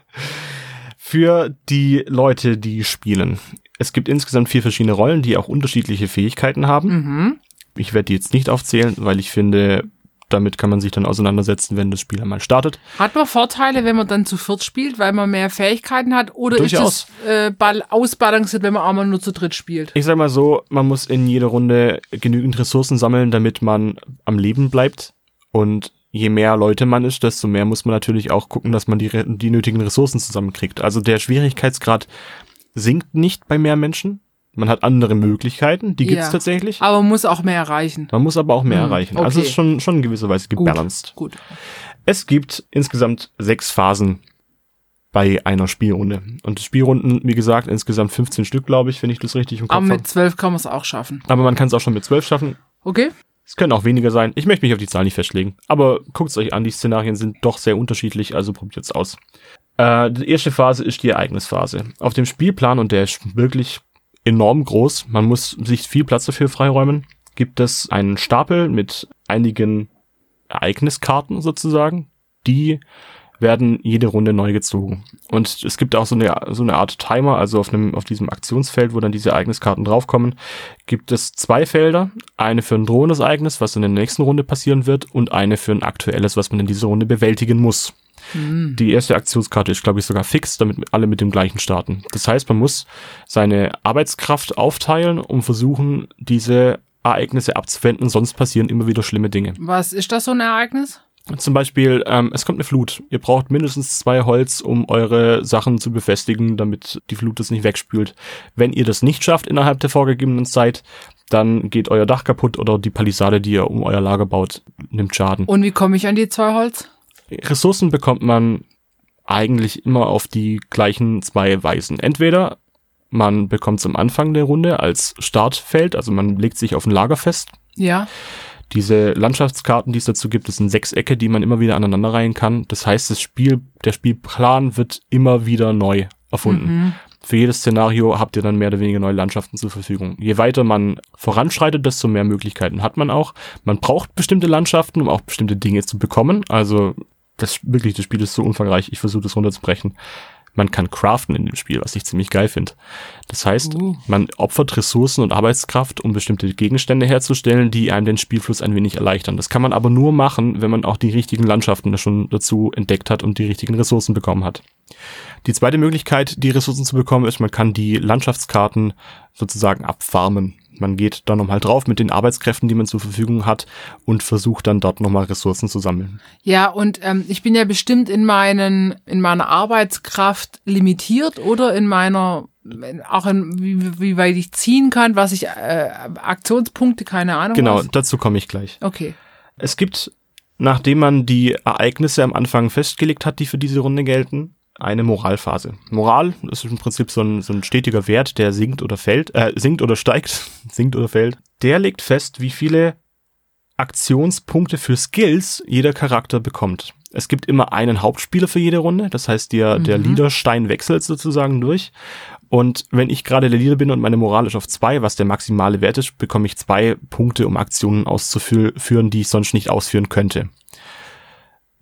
[0.96, 3.38] Für die Leute, die spielen.
[3.78, 6.88] Es gibt insgesamt vier verschiedene Rollen, die auch unterschiedliche Fähigkeiten haben.
[6.88, 7.40] Mhm.
[7.76, 9.84] Ich werde die jetzt nicht aufzählen, weil ich finde,
[10.32, 12.78] damit kann man sich dann auseinandersetzen, wenn das Spiel einmal startet.
[12.98, 16.34] Hat man Vorteile, wenn man dann zu viert spielt, weil man mehr Fähigkeiten hat?
[16.34, 16.92] Oder Durchaus.
[17.02, 19.92] ist es äh, ball- ausbalanciert, wenn man einmal nur zu dritt spielt?
[19.94, 24.38] Ich sag mal so, man muss in jeder Runde genügend Ressourcen sammeln, damit man am
[24.38, 25.14] Leben bleibt.
[25.50, 28.98] Und je mehr Leute man ist, desto mehr muss man natürlich auch gucken, dass man
[28.98, 30.80] die, die nötigen Ressourcen zusammenkriegt.
[30.82, 32.08] Also der Schwierigkeitsgrad
[32.74, 34.20] sinkt nicht bei mehr Menschen.
[34.54, 36.32] Man hat andere Möglichkeiten, die gibt's Ja.
[36.32, 36.82] tatsächlich.
[36.82, 38.08] Aber man muss auch mehr erreichen.
[38.12, 39.16] Man muss aber auch mehr Hm, erreichen.
[39.16, 39.46] Also es okay.
[39.46, 40.58] ist schon, schon in gewisser Weise Gut.
[40.58, 41.12] gebalanced.
[41.16, 41.32] Gut.
[42.04, 44.20] Es gibt insgesamt sechs Phasen
[45.10, 46.22] bei einer Spielrunde.
[46.42, 49.76] Und Spielrunden, wie gesagt, insgesamt 15 Stück, glaube ich, wenn ich das richtig im Kopf
[49.76, 49.96] Aber habe.
[49.96, 51.22] mit zwölf kann man es auch schaffen.
[51.28, 52.56] Aber man kann es auch schon mit zwölf schaffen.
[52.82, 53.10] Okay?
[53.44, 54.32] Es können auch weniger sein.
[54.36, 55.56] Ich möchte mich auf die Zahl nicht festlegen.
[55.68, 59.16] Aber guckt's euch an, die Szenarien sind doch sehr unterschiedlich, also probiert's aus.
[59.76, 61.84] Äh, die erste Phase ist die Ereignisphase.
[61.98, 63.80] Auf dem Spielplan, und der ist wirklich
[64.24, 69.88] enorm groß, man muss sich viel Platz dafür freiräumen, gibt es einen Stapel mit einigen
[70.48, 72.10] Ereigniskarten sozusagen,
[72.46, 72.80] die
[73.42, 75.04] werden jede Runde neu gezogen.
[75.30, 78.30] Und es gibt auch so eine, so eine Art Timer, also auf, einem, auf diesem
[78.30, 80.36] Aktionsfeld, wo dann diese Ereigniskarten draufkommen,
[80.86, 82.10] gibt es zwei Felder.
[82.36, 85.72] Eine für ein drohendes Ereignis, was in der nächsten Runde passieren wird, und eine für
[85.72, 87.92] ein aktuelles, was man in dieser Runde bewältigen muss.
[88.32, 88.76] Hm.
[88.78, 92.02] Die erste Aktionskarte ist, glaube ich, sogar fix, damit alle mit dem gleichen starten.
[92.12, 92.86] Das heißt, man muss
[93.26, 99.54] seine Arbeitskraft aufteilen, um versuchen, diese Ereignisse abzuwenden, sonst passieren immer wieder schlimme Dinge.
[99.58, 101.00] Was ist das so ein Ereignis?
[101.36, 103.02] Zum Beispiel, ähm, es kommt eine Flut.
[103.10, 107.62] Ihr braucht mindestens zwei Holz, um eure Sachen zu befestigen, damit die Flut das nicht
[107.62, 108.14] wegspült.
[108.56, 110.82] Wenn ihr das nicht schafft innerhalb der vorgegebenen Zeit,
[111.28, 115.14] dann geht euer Dach kaputt oder die Palisade, die ihr um euer Lager baut, nimmt
[115.14, 115.46] Schaden.
[115.46, 116.90] Und wie komme ich an die zwei Holz?
[117.30, 118.64] Ressourcen bekommt man
[119.24, 122.00] eigentlich immer auf die gleichen zwei Weisen.
[122.00, 122.58] Entweder
[123.10, 126.90] man bekommt es am Anfang der Runde als Startfeld, also man legt sich auf ein
[126.90, 127.50] Lager fest.
[127.74, 128.08] Ja.
[128.72, 132.64] Diese Landschaftskarten, die es dazu gibt, das sind Sechsecke, die man immer wieder aneinanderreihen kann.
[132.68, 136.66] Das heißt, das Spiel, der Spielplan wird immer wieder neu erfunden.
[136.66, 136.92] Mhm.
[137.24, 140.16] Für jedes Szenario habt ihr dann mehr oder weniger neue Landschaften zur Verfügung.
[140.18, 143.34] Je weiter man voranschreitet, desto mehr Möglichkeiten hat man auch.
[143.64, 146.44] Man braucht bestimmte Landschaften, um auch bestimmte Dinge zu bekommen.
[146.48, 146.94] Also
[147.36, 148.88] das wirklich, das Spiel ist so umfangreich.
[148.90, 149.96] Ich versuche das runterzubrechen.
[150.54, 152.72] Man kann craften in dem Spiel, was ich ziemlich geil finde.
[153.28, 153.96] Das heißt, Uh.
[154.06, 158.96] man opfert Ressourcen und Arbeitskraft, um bestimmte Gegenstände herzustellen, die einem den Spielfluss ein wenig
[158.96, 159.38] erleichtern.
[159.38, 163.08] Das kann man aber nur machen, wenn man auch die richtigen Landschaften schon dazu entdeckt
[163.08, 164.62] hat und die richtigen Ressourcen bekommen hat.
[165.46, 168.92] Die zweite Möglichkeit, die Ressourcen zu bekommen, ist, man kann die Landschaftskarten
[169.32, 170.54] sozusagen abfarmen.
[170.82, 173.66] Man geht da nochmal drauf mit den Arbeitskräften, die man zur Verfügung hat
[174.04, 176.20] und versucht dann dort nochmal Ressourcen zu sammeln.
[176.42, 181.86] Ja, und ähm, ich bin ja bestimmt in meinen, in meiner Arbeitskraft limitiert oder in
[181.86, 185.90] meiner, in- auch in, wie, wie weit ich ziehen kann, was ich, äh,
[186.20, 187.54] Aktionspunkte, keine Ahnung.
[187.56, 187.88] Genau, Was.
[187.92, 188.78] dazu komme ich gleich.
[188.80, 189.14] Okay.
[189.56, 190.10] Es gibt,
[190.58, 195.74] nachdem man die Ereignisse am Anfang festgelegt hat, die für diese Runde gelten, eine Moralphase.
[195.90, 199.52] Moral ist im Prinzip so ein, so ein stetiger Wert, der sinkt oder fällt, äh,
[199.56, 201.38] sinkt oder steigt, sinkt oder fällt.
[201.62, 202.96] Der legt fest, wie viele
[203.76, 206.94] Aktionspunkte für Skills jeder Charakter bekommt.
[207.12, 210.04] Es gibt immer einen Hauptspieler für jede Runde, das heißt, der, der Mhm.
[210.04, 211.92] Leaderstein wechselt sozusagen durch.
[212.48, 215.26] Und wenn ich gerade der Leader bin und meine Moral ist auf zwei, was der
[215.26, 220.10] maximale Wert ist, bekomme ich zwei Punkte, um Aktionen auszuführen, die ich sonst nicht ausführen
[220.10, 220.48] könnte.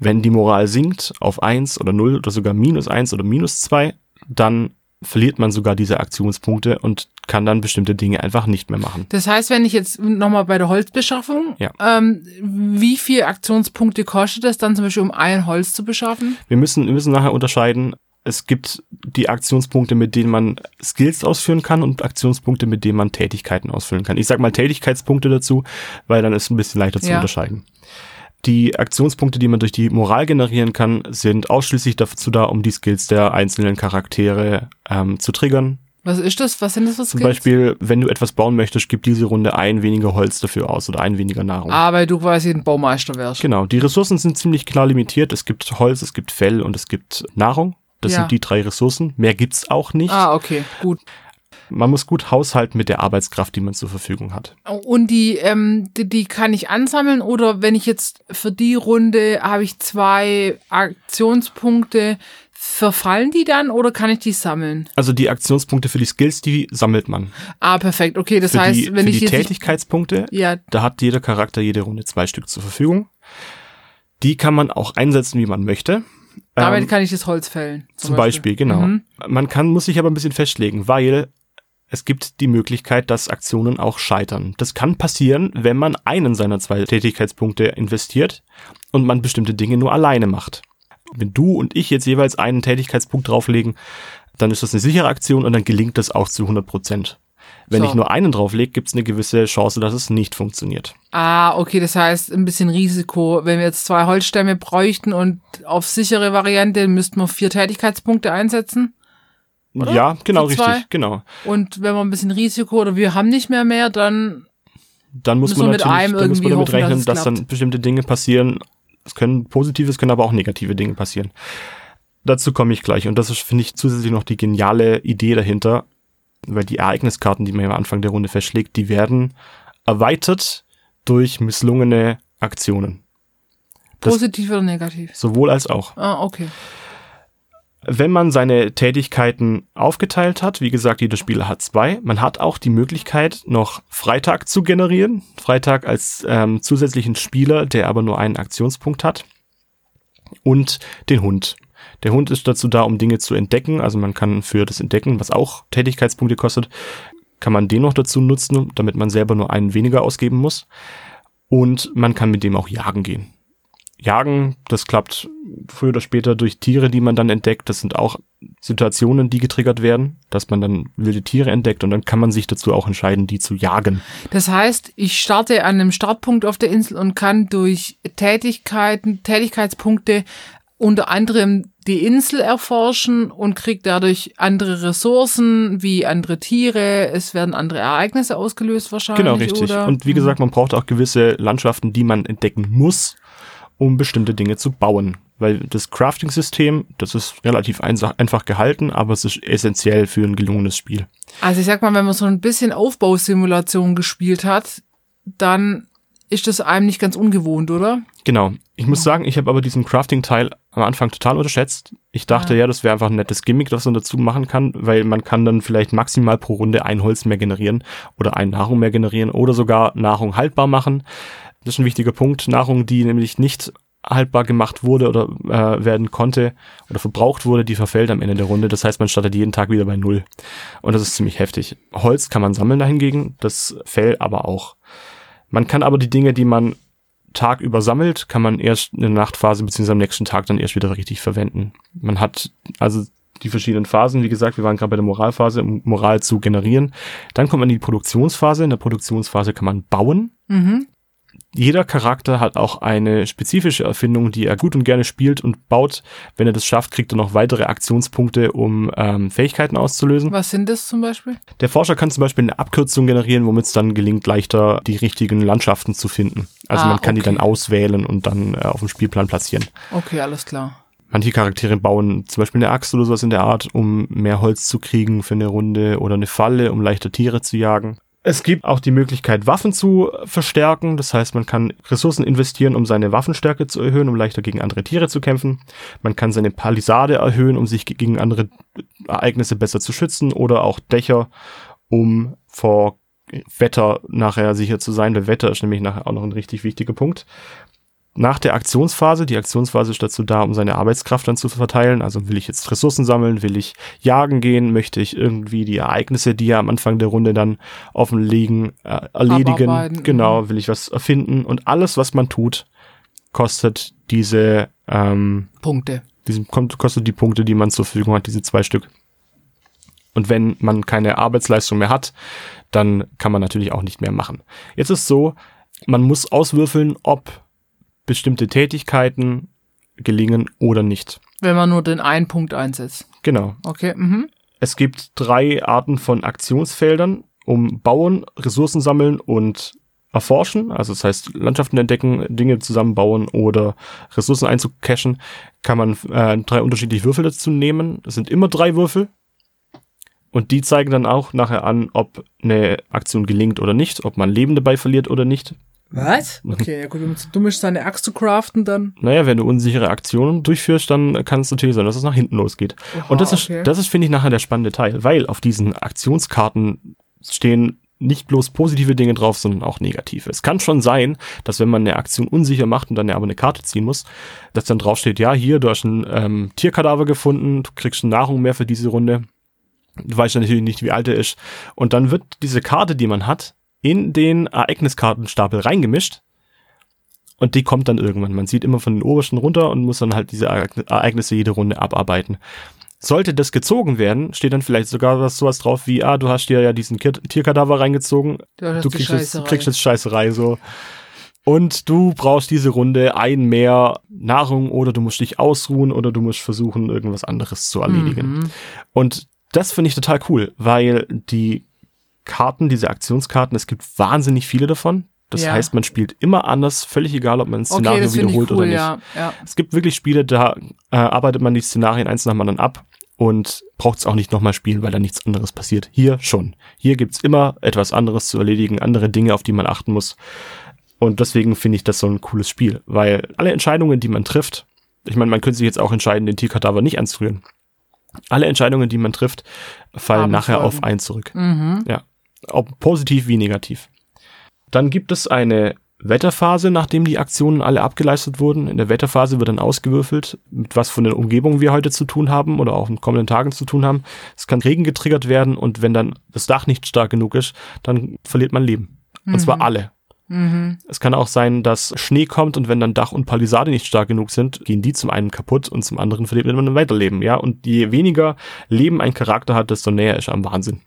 [0.01, 3.95] Wenn die Moral sinkt auf eins oder null oder sogar minus eins oder minus zwei,
[4.29, 4.71] dann
[5.03, 9.07] verliert man sogar diese Aktionspunkte und kann dann bestimmte Dinge einfach nicht mehr machen.
[9.11, 11.71] Das heißt, wenn ich jetzt nochmal bei der Holzbeschaffung, Ja.
[11.81, 16.37] ähm, wie viel Aktionspunkte kostet es dann zum Beispiel, um ein Holz zu beschaffen?
[16.49, 17.95] Wir müssen, wir müssen nachher unterscheiden.
[18.25, 23.13] Es gibt die Aktionspunkte, mit denen man Skills ausführen kann und Aktionspunkte, mit denen man
[23.13, 24.19] Tätigkeiten ausfüllen kann.
[24.19, 25.65] Ich sag mal Tätigkeitspunkte dazu,
[26.09, 27.17] weil dann ist es ein bisschen leichter zu Ja.
[27.17, 27.65] unterscheiden.
[28.47, 32.71] Die Aktionspunkte, die man durch die Moral generieren kann, sind ausschließlich dazu da, um die
[32.71, 35.79] Skills der einzelnen Charaktere ähm, zu triggern.
[36.03, 36.63] Was ist das?
[36.63, 37.23] Was sind das für Zum Skills?
[37.25, 41.01] Beispiel, wenn du etwas bauen möchtest, gib diese Runde ein weniger Holz dafür aus oder
[41.01, 41.71] ein weniger Nahrung.
[41.71, 43.43] Ah, weil du quasi ein Baumeister wärst.
[43.43, 45.35] Genau, die Ressourcen sind ziemlich klar limitiert.
[45.35, 47.77] Es gibt Holz, es gibt Fell und es gibt Nahrung.
[48.01, 48.21] Das Ja.
[48.21, 49.13] sind die drei Ressourcen.
[49.19, 50.11] Mehr gibt's auch nicht.
[50.11, 51.01] Ah, okay, gut.
[51.71, 54.57] Man muss gut haushalten mit der Arbeitskraft, die man zur Verfügung hat.
[54.85, 59.41] Und die, ähm, die, die kann ich ansammeln oder wenn ich jetzt für die Runde
[59.43, 62.19] habe ich zwei Aktionspunkte,
[62.63, 64.89] verfallen die dann oder kann ich die sammeln?
[64.95, 67.33] Also die Aktionspunkte für die Skills, die sammelt man.
[67.59, 68.19] Ah, perfekt.
[68.19, 71.63] Okay, das für heißt, die, wenn für ich die Tätigkeitspunkte, ja, da hat jeder Charakter
[71.63, 73.09] jede Runde zwei Stück zur Verfügung.
[74.23, 76.03] Die kann man auch einsetzen, wie man möchte.
[76.55, 77.89] damit Ähm, kann ich das Holz fällen.
[77.97, 78.83] Zum Beispiel, genau.
[78.83, 79.05] Mhm.
[79.27, 81.33] Man kann, muss sich aber ein bisschen festlegen, weil
[81.91, 84.55] es gibt die Möglichkeit, dass Aktionen auch scheitern.
[84.59, 88.43] Das kann passieren, wenn man einen seiner zwei Tätigkeitspunkte investiert
[88.93, 90.63] und man bestimmte Dinge nur alleine macht.
[91.13, 93.75] Wenn du und ich jetzt jeweils einen Tätigkeitspunkt drauflegen,
[94.39, 97.19] dann ist das eine sichere Aktion und dann gelingt das auch zu 100 Prozent.
[97.67, 97.89] Wenn So.
[97.89, 100.95] ich nur einen drauflege, gibt es eine gewisse Chance, dass es nicht funktioniert.
[101.11, 103.41] Ah, okay, das heißt ein bisschen Risiko.
[103.45, 108.95] Wenn wir jetzt zwei Holzstämme bräuchten und auf sichere Variante müssten wir vier Tätigkeitspunkte einsetzen.
[109.75, 109.93] Oder?
[109.93, 111.23] Ja, genau, richtig, genau.
[111.45, 114.47] Und wenn wir ein bisschen Risiko oder wir haben nicht mehr mehr, dann
[115.13, 117.47] dann muss man natürlich einem dann muss man damit hoffen, dass rechnen, es dass, dann
[117.47, 118.59] bestimmte Dinge passieren.
[119.05, 121.33] Es können positive, es können aber auch negative Dinge passieren.
[122.25, 123.09] Dazu komme ich gleich.
[123.09, 125.85] Und das ist, finde ich, zusätzlich noch die geniale Idee dahinter,
[126.47, 129.35] weil die Ereigniskarten, die man am Anfang der Runde festschlägt, die werden
[129.87, 130.65] erweitert
[131.05, 133.03] durch misslungene Aktionen.
[134.01, 135.15] Das- positiv oder negativ.
[135.15, 135.97] Sowohl als auch.
[135.97, 136.49] Ah, okay.
[137.87, 142.59] Wenn man seine Tätigkeiten aufgeteilt hat, wie gesagt, jeder Spieler hat zwei, man hat auch
[142.59, 145.23] die Möglichkeit, noch Freitag zu generieren.
[145.39, 149.25] Freitag als ähm, zusätzlichen Spieler, der aber nur einen Aktionspunkt hat.
[150.43, 151.57] Und den Hund.
[152.03, 153.81] Der Hund ist dazu da, um Dinge zu entdecken.
[153.81, 156.69] Also man kann für das Entdecken, was auch Tätigkeitspunkte kostet,
[157.41, 160.67] kann man den noch dazu nutzen, damit man selber nur einen weniger ausgeben muss.
[161.49, 163.33] Und man kann mit dem auch jagen gehen.
[164.01, 165.29] Jagen, das klappt
[165.69, 167.69] früher oder später durch Tiere, die man dann entdeckt.
[167.69, 168.19] Das sind auch
[168.61, 172.47] Situationen, die getriggert werden, dass man dann wilde Tiere entdeckt und dann kann man sich
[172.47, 174.01] dazu auch entscheiden, die zu jagen.
[174.31, 180.25] Das heißt, ich starte an einem Startpunkt auf der Insel und kann durch Tätigkeiten, Tätigkeitspunkte
[180.79, 187.11] unter anderem die Insel erforschen und kriege dadurch andere Ressourcen wie andere Tiere.
[187.11, 189.25] Es werden andere Ereignisse ausgelöst wahrscheinlich.
[189.25, 189.63] Genau, richtig.
[189.63, 189.87] Oder?
[189.87, 193.17] Und wie gesagt, man braucht auch gewisse Landschaften, die man entdecken muss,
[193.81, 195.17] um bestimmte Dinge zu bauen.
[195.39, 200.77] Weil das Crafting-System, das ist relativ einfach gehalten, aber es ist essentiell für ein gelungenes
[200.77, 201.07] Spiel.
[201.41, 204.83] Also ich sag mal, wenn man so ein bisschen Aufbausimulation gespielt hat,
[205.25, 205.87] dann
[206.29, 208.03] ist das einem nicht ganz ungewohnt, oder?
[208.25, 208.53] Genau.
[208.77, 211.95] Ich muss sagen, ich habe aber diesen Crafting-Teil am Anfang total unterschätzt.
[212.13, 214.73] Ich dachte ja, ja das wäre einfach ein nettes Gimmick, das man dazu machen kann,
[214.77, 217.83] weil man kann dann vielleicht maximal pro Runde ein Holz mehr generieren
[218.19, 221.03] oder ein Nahrung mehr generieren oder sogar Nahrung haltbar machen.
[221.65, 222.49] Das ist ein wichtiger Punkt.
[222.49, 223.73] Nahrung, die nämlich nicht
[224.09, 226.55] haltbar gemacht wurde oder äh, werden konnte
[226.89, 228.69] oder verbraucht wurde, die verfällt am Ende der Runde.
[228.69, 230.25] Das heißt, man startet jeden Tag wieder bei Null.
[230.81, 231.77] Und das ist ziemlich heftig.
[231.93, 234.77] Holz kann man sammeln dahingegen, das Fell aber auch.
[235.51, 236.77] Man kann aber die Dinge, die man
[237.35, 240.77] Tag über sammelt, kann man erst in der Nachtphase beziehungsweise am nächsten Tag dann erst
[240.77, 241.73] wieder richtig verwenden.
[241.93, 243.05] Man hat also
[243.43, 244.23] die verschiedenen Phasen.
[244.23, 246.93] Wie gesagt, wir waren gerade bei der Moralphase, um Moral zu generieren.
[247.35, 248.65] Dann kommt man in die Produktionsphase.
[248.65, 250.33] In der Produktionsphase kann man bauen.
[250.49, 250.87] Mhm
[251.55, 256.03] jeder Charakter hat auch eine spezifische Erfindung, die er gut und gerne spielt und baut.
[256.37, 260.33] Wenn er das schafft, kriegt er noch weitere Aktionspunkte, um ähm, Fähigkeiten auszulösen.
[260.33, 261.37] Was sind das zum Beispiel?
[261.61, 265.41] Der Forscher kann zum Beispiel eine Abkürzung generieren, womit es dann gelingt, leichter die richtigen
[265.41, 266.47] Landschaften zu finden.
[266.69, 267.21] Also ah, man kann okay.
[267.21, 269.67] die dann auswählen und dann äh, auf dem Spielplan platzieren.
[269.91, 270.85] Okay, alles klar.
[271.11, 274.67] Manche Charaktere bauen zum Beispiel eine Axt oder sowas in der Art, um mehr Holz
[274.67, 277.99] zu kriegen für eine Runde oder eine Falle, um leichter Tiere zu jagen.
[278.23, 280.99] Es gibt auch die Möglichkeit, Waffen zu verstärken.
[280.99, 284.85] Das heißt, man kann Ressourcen investieren, um seine Waffenstärke zu erhöhen, um leichter gegen andere
[284.85, 285.61] Tiere zu kämpfen.
[286.03, 288.51] Man kann seine Palisade erhöhen, um sich gegen andere
[289.09, 291.31] Ereignisse besser zu schützen oder auch Dächer,
[291.89, 292.99] um vor
[293.59, 295.15] Wetter nachher sicher zu sein.
[295.15, 297.25] Weil Wetter ist nämlich nachher auch noch ein richtig wichtiger Punkt
[298.21, 302.03] nach der Aktionsphase, die Aktionsphase ist dazu da, um seine Arbeitskraft dann zu verteilen.
[302.03, 306.35] Also will ich jetzt Ressourcen sammeln, will ich jagen gehen, möchte ich irgendwie die Ereignisse,
[306.35, 307.57] die ja am Anfang der Runde dann
[307.95, 309.71] offen liegen, äh, erledigen.
[309.71, 310.03] Abarbeiten.
[310.03, 310.49] Genau, mhm.
[310.51, 311.47] will ich was erfinden.
[311.47, 312.67] Und alles, was man tut,
[313.33, 316.03] kostet diese ähm, Punkte.
[316.29, 318.91] Diesen, kostet die Punkte, die man zur Verfügung hat, diese zwei Stück.
[320.13, 322.13] Und wenn man keine Arbeitsleistung mehr hat,
[322.71, 324.43] dann kann man natürlich auch nicht mehr machen.
[324.77, 325.35] Jetzt ist so,
[325.87, 327.43] man muss auswürfeln, ob
[328.11, 329.51] bestimmte Tätigkeiten
[329.95, 331.21] gelingen oder nicht.
[331.41, 333.07] Wenn man nur den einen Punkt einsetzt.
[333.23, 333.55] Genau.
[333.65, 333.95] Okay.
[333.97, 334.29] Mhm.
[334.59, 339.75] Es gibt drei Arten von Aktionsfeldern, um bauen, Ressourcen sammeln und
[340.13, 343.77] erforschen, also das heißt Landschaften entdecken, Dinge zusammenbauen oder
[344.17, 345.21] Ressourcen einzucachen,
[345.63, 348.03] kann man äh, drei unterschiedliche Würfel dazu nehmen.
[348.05, 349.07] Es sind immer drei Würfel.
[350.33, 354.31] Und die zeigen dann auch nachher an, ob eine Aktion gelingt oder nicht, ob man
[354.31, 355.55] Leben dabei verliert oder nicht.
[355.91, 356.43] Was?
[356.51, 358.95] Okay, ja gut, wenn man zu dumm ist, seine Axt zu craften, dann.
[359.01, 362.37] Naja, wenn du unsichere Aktionen durchführst, dann kann es natürlich sein, dass es nach hinten
[362.37, 362.77] losgeht.
[362.97, 363.63] Oha, Und das ist, okay.
[363.63, 368.51] das ist, finde ich, nachher der spannende Teil, weil auf diesen Aktionskarten stehen nicht bloß
[368.51, 370.31] positive Dinge drauf, sondern auch negative.
[370.31, 373.35] Es kann schon sein, dass wenn man eine Aktion unsicher macht und dann aber eine
[373.35, 374.05] Karte ziehen muss,
[374.55, 378.55] dass dann draufsteht, ja, hier, du hast ein ähm, Tierkadaver gefunden, du kriegst Nahrung mehr
[378.55, 379.23] für diese Runde.
[380.03, 381.37] Du weißt natürlich nicht, wie alt er ist.
[381.75, 386.23] Und dann wird diese Karte, die man hat, in den Ereigniskartenstapel reingemischt.
[387.39, 388.35] Und die kommt dann irgendwann.
[388.35, 391.81] Man sieht immer von den obersten runter und muss dann halt diese Ereignisse jede Runde
[391.81, 392.37] abarbeiten.
[392.99, 396.51] Sollte das gezogen werden, steht dann vielleicht sogar was sowas drauf wie, ah, du hast
[396.51, 400.59] dir ja diesen Tierkadaver reingezogen, du, du kriegst, jetzt, kriegst jetzt Scheißerei so.
[401.45, 406.21] Und du brauchst diese Runde ein mehr Nahrung oder du musst dich ausruhen oder du
[406.21, 408.33] musst versuchen, irgendwas anderes zu erledigen.
[408.33, 408.51] Mhm.
[408.93, 411.67] Und das finde ich total cool, weil die
[412.31, 415.07] Karten, diese Aktionskarten, es gibt wahnsinnig viele davon.
[415.31, 415.53] Das ja.
[415.53, 418.67] heißt, man spielt immer anders, völlig egal, ob man ein Szenario okay, wiederholt cool, oder
[418.67, 418.75] nicht.
[418.77, 419.35] Ja, ja.
[419.45, 420.55] Es gibt wirklich Spiele, da
[420.93, 422.85] äh, arbeitet man die Szenarien eins nach dem anderen ab
[423.17, 425.89] und braucht es auch nicht nochmal spielen, weil da nichts anderes passiert.
[425.93, 426.55] Hier schon.
[426.79, 430.17] Hier gibt's immer etwas anderes zu erledigen, andere Dinge, auf die man achten muss.
[431.01, 434.67] Und deswegen finde ich das so ein cooles Spiel, weil alle Entscheidungen, die man trifft,
[435.05, 437.43] ich meine, man könnte sich jetzt auch entscheiden, den Tierkadaver nicht anzurühren.
[438.29, 439.43] Alle Entscheidungen, die man trifft,
[439.95, 441.33] fallen nachher auf einen zurück.
[441.35, 441.85] Mhm.
[441.89, 442.05] Ja
[442.49, 443.89] ob positiv wie negativ.
[444.71, 448.69] Dann gibt es eine Wetterphase, nachdem die Aktionen alle abgeleistet wurden.
[448.69, 452.31] In der Wetterphase wird dann ausgewürfelt, mit was von der Umgebung wir heute zu tun
[452.31, 454.03] haben oder auch in kommenden Tagen zu tun haben.
[454.37, 458.17] Es kann Regen getriggert werden und wenn dann das Dach nicht stark genug ist, dann
[458.25, 458.99] verliert man Leben.
[459.27, 459.39] Und mhm.
[459.39, 459.91] zwar alle.
[460.29, 460.79] Mhm.
[460.89, 464.09] Es kann auch sein, dass Schnee kommt und wenn dann Dach und Palisade nicht stark
[464.09, 467.35] genug sind, gehen die zum einen kaputt und zum anderen verliert man ein Weiterleben, ja.
[467.35, 468.37] Und je weniger
[468.69, 470.83] Leben ein Charakter hat, desto näher ist er am Wahnsinn.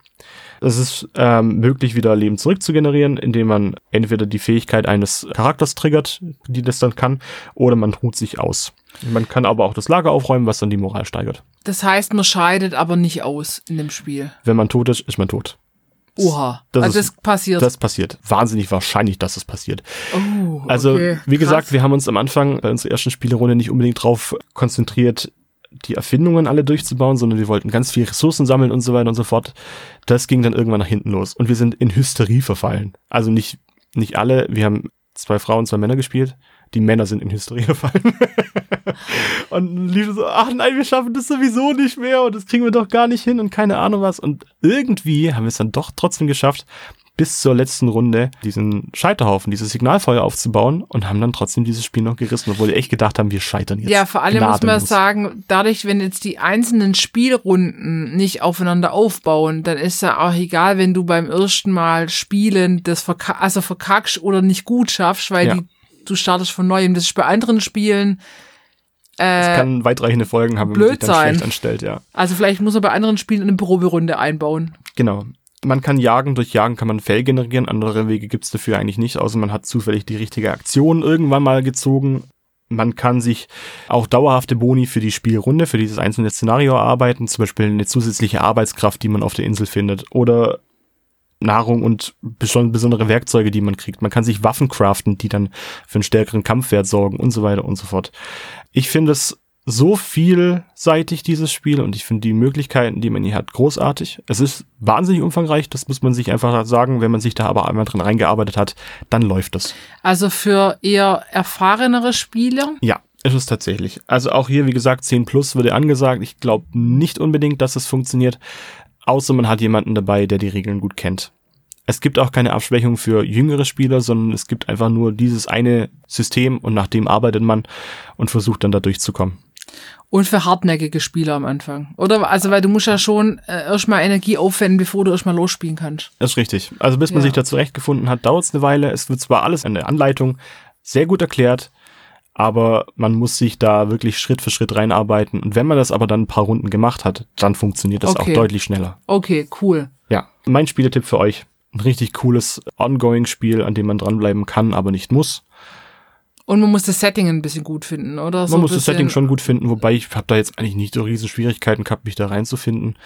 [0.63, 6.21] Es ist ähm, möglich, wieder Leben zurückzugenerieren, indem man entweder die Fähigkeit eines Charakters triggert,
[6.47, 7.19] die das dann kann,
[7.53, 8.73] oder man ruht sich aus.
[9.11, 11.43] Man kann aber auch das Lager aufräumen, was dann die Moral steigert.
[11.63, 14.31] Das heißt, man scheidet aber nicht aus in dem Spiel.
[14.43, 15.57] Wenn man tot ist, ist man tot.
[16.15, 16.61] Oha.
[16.71, 17.61] Das also ist- das passiert.
[17.61, 18.19] Das passiert.
[18.27, 19.81] Wahnsinnig wahrscheinlich, dass es passiert.
[20.13, 21.17] oh, Also, okay.
[21.25, 21.73] wie gesagt, Krass.
[21.73, 25.31] wir haben uns am Anfang bei unserer ersten Spielerunde nicht unbedingt drauf konzentriert,
[25.85, 29.15] die Erfindungen alle durchzubauen, sondern wir wollten ganz viel Ressourcen sammeln und so weiter und
[29.15, 29.53] so fort.
[30.05, 32.93] Das ging dann irgendwann nach hinten los und wir sind in Hysterie verfallen.
[33.09, 33.59] Also nicht,
[33.95, 36.35] nicht alle, wir haben zwei Frauen, zwei Männer gespielt.
[36.73, 38.15] Die Männer sind in Hysterie gefallen.
[39.49, 42.71] und liefen so, ach nein, wir schaffen das sowieso nicht mehr und das kriegen wir
[42.71, 44.19] doch gar nicht hin und keine Ahnung was.
[44.19, 46.65] Und irgendwie haben wir es dann doch trotzdem geschafft,
[47.15, 52.01] bis zur letzten Runde diesen Scheiterhaufen, dieses Signalfeuer aufzubauen und haben dann trotzdem dieses Spiel
[52.01, 53.91] noch gerissen, obwohl wir echt gedacht haben, wir scheitern jetzt.
[53.91, 54.89] Ja, vor allem muss man gnadenlos.
[54.89, 60.77] sagen, dadurch, wenn jetzt die einzelnen Spielrunden nicht aufeinander aufbauen, dann ist ja auch egal,
[60.79, 65.47] wenn du beim ersten Mal spielen das verka also verkackst oder nicht gut schaffst, weil
[65.47, 65.53] Ja.
[65.55, 65.65] die,
[66.05, 66.93] du startest von neuem.
[66.95, 68.19] Das ist bei anderen Spielen,
[69.17, 71.29] Es äh, kann weitreichende Folgen haben, wenn blöd man sich dann sein.
[71.35, 72.01] schlecht anstellt, ja.
[72.11, 74.75] also vielleicht muss er bei anderen Spielen eine Probierunde einbauen.
[74.95, 75.25] Genau.
[75.63, 79.17] Man kann jagen, durch Jagen kann man Fell generieren, andere Wege gibt's dafür eigentlich nicht,
[79.17, 82.23] außer man hat zufällig die richtige Aktion irgendwann mal gezogen.
[82.69, 83.47] Man kann sich
[83.87, 88.41] auch dauerhafte Boni für die Spielrunde, für dieses einzelne Szenario erarbeiten, zum Beispiel eine zusätzliche
[88.41, 90.59] Arbeitskraft, die man auf der Insel findet, oder
[91.39, 94.01] Nahrung und beson- besondere Werkzeuge, die man kriegt.
[94.01, 95.49] Man kann sich Waffen craften, die dann
[95.87, 98.11] für einen stärkeren Kampfwert sorgen und so weiter und so fort.
[98.71, 103.35] Ich finde es so vielseitig, dieses Spiel, und ich finde die Möglichkeiten, die man hier
[103.35, 104.21] hat, großartig.
[104.27, 106.99] Es ist wahnsinnig umfangreich, das muss man sich einfach sagen.
[106.99, 108.75] Wenn man sich da aber einmal drin reingearbeitet hat,
[109.09, 109.73] dann läuft das.
[110.01, 112.75] Also für eher erfahrenere Spieler.
[112.81, 114.01] Ja, ist es tatsächlich.
[114.05, 116.21] Also auch hier, wie gesagt, 10 plus würde angesagt.
[116.21, 118.39] Ich glaube nicht unbedingt, dass es funktioniert,
[119.05, 121.31] außer man hat jemanden dabei, der die Regeln gut kennt.
[121.85, 125.89] Es gibt auch keine Abschwächung für jüngere Spieler, sondern es gibt einfach nur dieses eine
[126.07, 127.63] System und nach dem arbeitet man
[128.15, 129.37] und versucht dann da durchzukommen.
[130.13, 131.87] Und für hartnäckige Spieler am Anfang.
[131.97, 132.29] Oder?
[132.29, 136.11] Also, weil du musst ja schon äh, erstmal Energie aufwenden, bevor du erstmal losspielen kannst.
[136.19, 136.71] Das ist richtig.
[136.77, 137.23] Also bis man Ja.
[137.23, 138.91] sich da zurechtgefunden hat, dauert es eine Weile.
[138.91, 140.37] Es wird zwar alles in der Anleitung
[140.83, 141.71] sehr gut erklärt,
[142.35, 145.39] aber man muss sich da wirklich Schritt für Schritt reinarbeiten.
[145.39, 148.33] Und wenn man das aber dann ein paar Runden gemacht hat, dann funktioniert das Okay.
[148.33, 148.99] auch deutlich schneller.
[149.07, 149.89] Okay, cool.
[150.09, 151.45] Ja, mein Spieletipp für euch.
[151.73, 155.43] Ein richtig cooles Ongoing-Spiel, an dem man dranbleiben kann, aber nicht muss.
[156.45, 158.39] Und man muss das Setting ein bisschen gut finden, oder?
[158.39, 160.93] Man So muss das Setting schon gut finden, wobei ich habe da jetzt eigentlich nicht
[160.93, 162.97] so riesen Schwierigkeiten gehabt, mich da reinzufinden.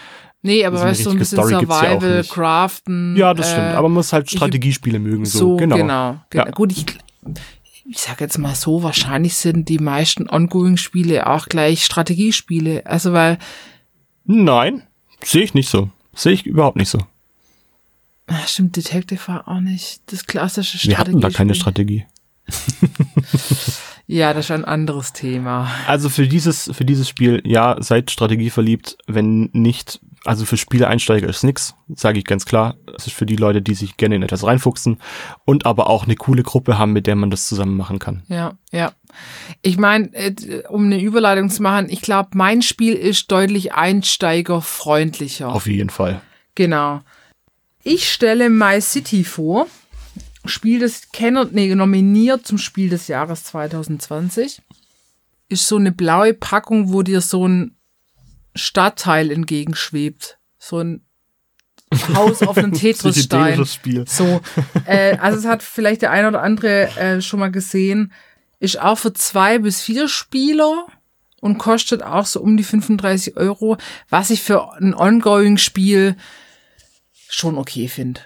[0.42, 2.32] Nee, aber so weißt du, so ein bisschen Story ja Survival, nicht.
[2.32, 3.16] Craften.
[3.16, 3.68] Ja, das äh, stimmt.
[3.68, 5.26] Aber man muss halt Strategiespiele mögen.
[5.26, 5.76] So, So, genau.
[5.78, 6.20] genau.
[6.32, 6.46] genau.
[6.46, 6.52] Ja.
[6.52, 6.86] Gut, ich,
[7.86, 12.86] ich sag jetzt mal so, wahrscheinlich sind die meisten Ongoing-Spiele auch gleich Strategiespiele.
[12.88, 13.38] Also, weil,
[14.26, 14.84] Nein,
[15.24, 15.90] sehe ich nicht so.
[16.16, 17.00] Sehe ich überhaupt nicht so.
[18.28, 22.02] ah, stimmt, Detective war auch nicht das klassische Wir hatten da keine Strategiespiel.
[22.02, 22.17] Strategie.
[24.10, 25.70] Ja, das ist ein anderes Thema.
[25.86, 31.28] Also für dieses, für dieses Spiel, ja, seid Strategie verliebt, wenn nicht, also für Spieleeinsteiger
[31.28, 32.78] ist nix, sage ich ganz klar.
[32.96, 35.02] Es ist für die Leute, die sich gerne in etwas reinfuchsen
[35.44, 38.24] und aber auch eine coole Gruppe haben, mit der man das zusammen machen kann.
[38.30, 38.94] Ja, ja.
[39.62, 45.50] Ich meine, äh, um eine Überleitung zu machen, ich glaube, mein Spiel ist deutlich einsteigerfreundlicher.
[45.50, 46.22] Auf jeden Fall.
[46.56, 47.02] Genau.
[47.84, 49.68] Ich stelle My City vor.
[50.48, 54.62] Spiel des Kenner, nee, nominiert zum Spiel des Jahres 2020.
[55.50, 57.76] Ist so eine blaue Packung, wo dir so ein
[58.56, 60.38] Stadtteil entgegenschwebt.
[60.60, 61.06] So ein
[62.14, 63.64] Haus auf einem Tetris-Stein.
[64.08, 64.42] So,
[64.86, 68.12] äh, also es hat vielleicht der eine oder andere äh, schon mal gesehen,
[68.60, 70.88] ist auch für zwei bis vier Spieler
[71.42, 73.78] und kostet auch so um die 35 Euro,
[74.10, 76.18] was ich für ein Ongoing-Spiel
[77.30, 78.22] schon okay finde.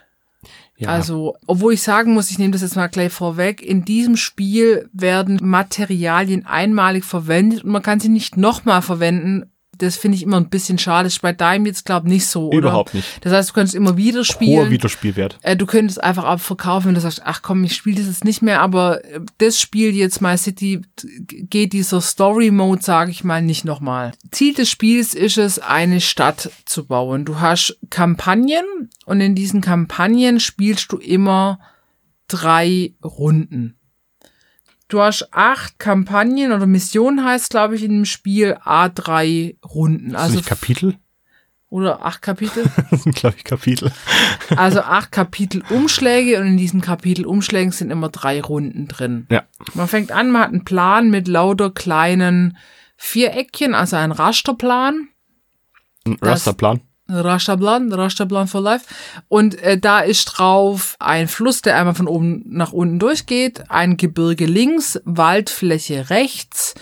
[0.81, 0.89] Ja.
[0.89, 4.89] Also, obwohl ich sagen muss, ich nehme das jetzt mal gleich vorweg, in diesem Spiel
[4.93, 9.51] werden Materialien einmalig verwendet und man kann sie nicht nochmal verwenden.
[9.81, 11.05] Das finde ich immer ein bisschen schade.
[11.05, 12.57] Das ist bei deinem jetzt, glaube ich, nicht so, oder?
[12.57, 13.07] Überhaupt nicht.
[13.21, 14.69] Das heißt, du kannst immer wieder Hoher spielen.
[14.69, 15.39] Wiederspielwert.
[15.41, 18.23] Äh, du könntest einfach auch verkaufen, wenn du sagst, ach komm, ich spiele das jetzt
[18.23, 23.41] nicht mehr, aber äh, das Spiel jetzt My City geht dieser Story-Mode, sage ich mal,
[23.41, 24.11] nicht nochmal.
[24.31, 27.25] Ziel des Spiels ist es, eine Stadt zu bauen.
[27.25, 31.59] Du hast Kampagnen und in diesen Kampagnen spielst du immer
[32.27, 33.77] drei Runden.
[34.91, 40.17] Du hast acht Kampagnen oder Missionen heißt, glaube ich, in dem Spiel A3 Runden.
[40.17, 40.97] Also nicht Kapitel?
[41.69, 42.69] oder acht Kapitel.
[42.91, 43.93] Das sind, glaube ich, Kapitel.
[44.57, 49.27] Also acht Kapitel Umschläge und in diesen Kapitel Umschlägen sind immer drei Runden drin.
[49.29, 49.43] Ja.
[49.75, 52.57] Man fängt an, man hat einen Plan mit lauter kleinen
[52.97, 55.07] Viereckchen, also ein Rasterplan.
[56.05, 56.81] Ein Rasterplan.
[57.11, 58.85] Rasterplan, Rasterplan for Life.
[59.27, 63.97] Und äh, da ist drauf ein Fluss, der einmal von oben nach unten durchgeht, ein
[63.97, 66.75] Gebirge links, Waldfläche rechts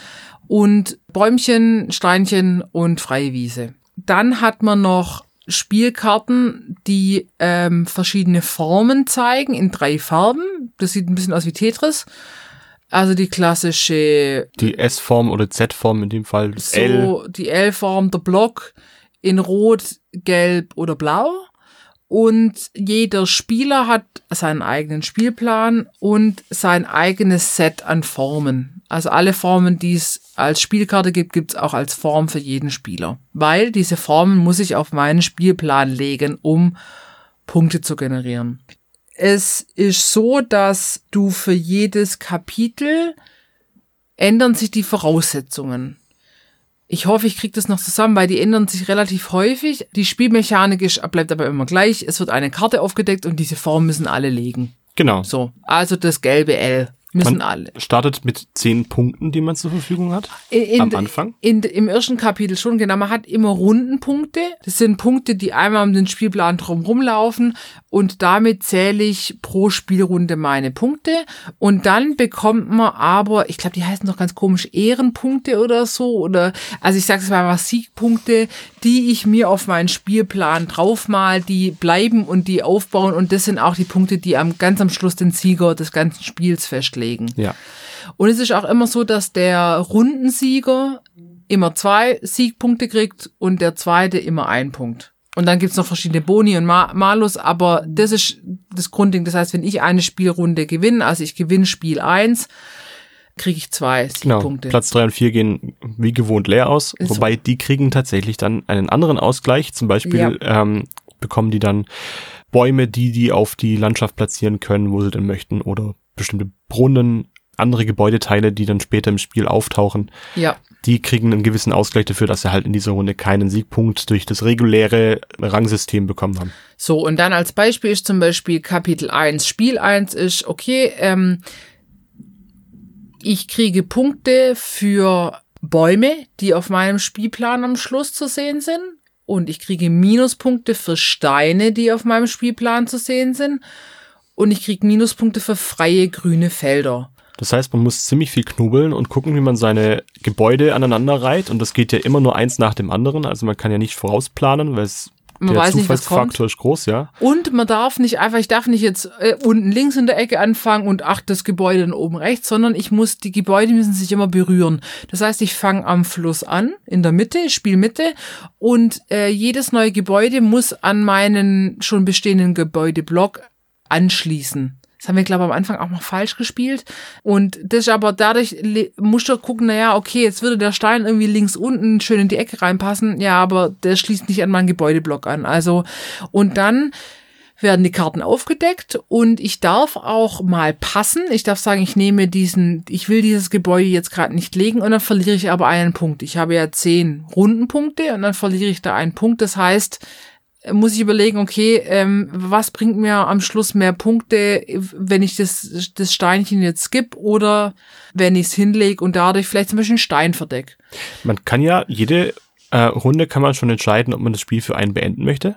[0.47, 3.73] und Bäumchen, Steinchen und freie Wiese.
[3.95, 10.73] Dann hat man noch Spielkarten, die ähm, verschiedene Formen zeigen in drei Farben.
[10.77, 12.05] Das sieht ein bisschen aus wie Tetris.
[12.91, 16.51] Also die klassische Die S-Form oder Z-Form in dem Fall.
[16.51, 17.01] Das L.
[17.01, 18.73] so die L-Form, der Block
[19.21, 21.31] in Rot, Gelb oder Blau.
[22.07, 28.81] Und jeder Spieler hat seinen eigenen Spielplan und sein eigenes Set an Formen.
[28.89, 32.71] Also alle Formen, die es als Spielkarte gibt, gibt es auch als Form für jeden
[32.71, 33.19] Spieler.
[33.33, 36.77] Weil diese Formen muss ich auf meinen Spielplan legen, um
[37.45, 38.59] Punkte zu generieren.
[39.13, 43.15] Es ist so, dass du für jedes Kapitel
[44.17, 45.97] ändern sich die Voraussetzungen.
[46.91, 49.87] Ich hoffe, ich kriege das noch zusammen, weil die ändern sich relativ häufig.
[49.95, 52.03] Die Spielmechanik ist, bleibt aber immer gleich.
[52.07, 54.73] Es wird eine Karte aufgedeckt und diese Form müssen alle legen.
[54.95, 55.21] Genau.
[55.21, 57.71] So, also das gelbe L müssen Man alle.
[57.77, 60.29] startet mit zehn Punkten, die man zur Verfügung hat.
[60.49, 61.33] In, am Anfang?
[61.41, 62.97] In, Im ersten Kapitel schon, genau.
[62.97, 64.41] Man hat immer Rundenpunkte.
[64.63, 67.57] Das sind Punkte, die einmal um den Spielplan drum rumlaufen
[67.89, 71.11] und damit zähle ich pro Spielrunde meine Punkte.
[71.57, 76.17] Und dann bekommt man aber, ich glaube, die heißen doch ganz komisch Ehrenpunkte oder so.
[76.19, 78.47] Oder also ich sage es mal Siegpunkte,
[78.83, 83.13] die ich mir auf meinen Spielplan draufmal, die bleiben und die aufbauen.
[83.13, 86.23] Und das sind auch die Punkte, die am ganz am Schluss den Sieger des ganzen
[86.23, 86.98] Spiels festlegen.
[87.35, 87.55] Ja.
[88.17, 91.01] Und es ist auch immer so, dass der Rundensieger
[91.47, 95.13] immer zwei Siegpunkte kriegt und der zweite immer einen Punkt.
[95.35, 98.39] Und dann gibt's noch verschiedene Boni und Ma Malus, aber das ist
[98.75, 99.25] das Grundding.
[99.25, 102.47] Das heißt, wenn ich eine Spielrunde gewinne, also ich gewinne Spiel eins,
[103.37, 104.39] kriege ich zwei Genau.
[104.39, 104.69] Siegpunkte.
[104.69, 107.15] Platz drei und vier gehen wie gewohnt leer aus, Ist so.
[107.15, 109.73] wobei die kriegen tatsächlich dann einen anderen Ausgleich.
[109.73, 110.85] Zum Beispiel ähm,
[111.19, 111.85] bekommen die dann
[112.51, 117.29] Bäume, die die auf die Landschaft platzieren können, wo sie denn möchten, oder bestimmte Brunnen,
[117.57, 120.11] andere Gebäudeteile, die dann später im Spiel auftauchen.
[120.35, 124.09] Ja, Die kriegen einen gewissen Ausgleich dafür, dass sie halt in dieser Runde keinen Siegpunkt
[124.09, 126.53] durch das reguläre Rangsystem bekommen haben.
[126.77, 127.05] so.
[127.05, 131.41] Und dann als Beispiel ist zum Beispiel Kapitel 1, Spiel 1 ist, okay, ähm,
[133.21, 138.79] ich kriege Punkte für Bäume, die auf meinem Spielplan am Schluss zu sehen sind.
[139.25, 143.61] Und ich kriege Minuspunkte für Steine, die auf meinem Spielplan zu sehen sind.
[144.39, 147.09] Und ich kriege Minuspunkte für freie grüne Felder.
[147.35, 151.49] Das heißt, man muss ziemlich viel knobeln und gucken, wie man seine Gebäude aneinander reiht.
[151.49, 153.25] Und das geht ja immer nur eins nach dem anderen.
[153.25, 156.31] Also man kann ja nicht vorausplanen, weil es Man der weiß nicht, was kommt.
[156.31, 157.09] Zufallsfaktor ist groß, ja.
[157.19, 160.39] Und man darf nicht einfach, ich darf nicht jetzt äh, unten links in der Ecke
[160.39, 164.09] anfangen und ach, das Gebäude dann oben rechts, sondern ich muss, die Gebäude müssen sich
[164.13, 164.79] immer berühren.
[165.11, 168.13] Das heißt, ich fange am Fluss an, in der Mitte, Spielmitte,
[168.57, 173.41] und äh, jedes neue Gebäude muss an meinen schon bestehenden Gebäudeblock
[173.89, 174.79] anschließen.
[174.99, 176.83] Das haben wir, glaube ich, am Anfang auch noch falsch gespielt.
[177.23, 178.57] Und das ist aber dadurch,
[178.97, 182.35] musst du gucken, naja, okay, jetzt würde der Stein irgendwie links unten schön in die
[182.35, 183.21] Ecke reinpassen.
[183.21, 185.45] Ja, aber der schließt nicht an meinen Gebäudeblock an.
[185.45, 185.85] Also,
[186.31, 186.91] und dann
[187.61, 191.23] werden die Karten aufgedeckt und ich darf auch mal passen.
[191.31, 194.91] Ich darf sagen, ich nehme diesen, ich will dieses Gebäude jetzt gerade nicht legen und
[194.91, 196.23] dann verliere ich aber einen Punkt.
[196.23, 199.41] Ich habe ja zehn Rundenpunkte und dann verliere ich da einen Punkt.
[199.41, 199.99] Das heißt,
[200.73, 205.91] muss ich überlegen, okay, ähm, was bringt mir am Schluss mehr Punkte, wenn ich das,
[205.95, 207.73] das Steinchen jetzt skip oder
[208.13, 210.77] wenn ich es hinlege und dadurch vielleicht zum Beispiel einen Stein verdeck.
[211.23, 212.33] Man kann ja, jede
[212.71, 215.55] äh, Runde kann man schon entscheiden, ob man das Spiel für einen beenden möchte.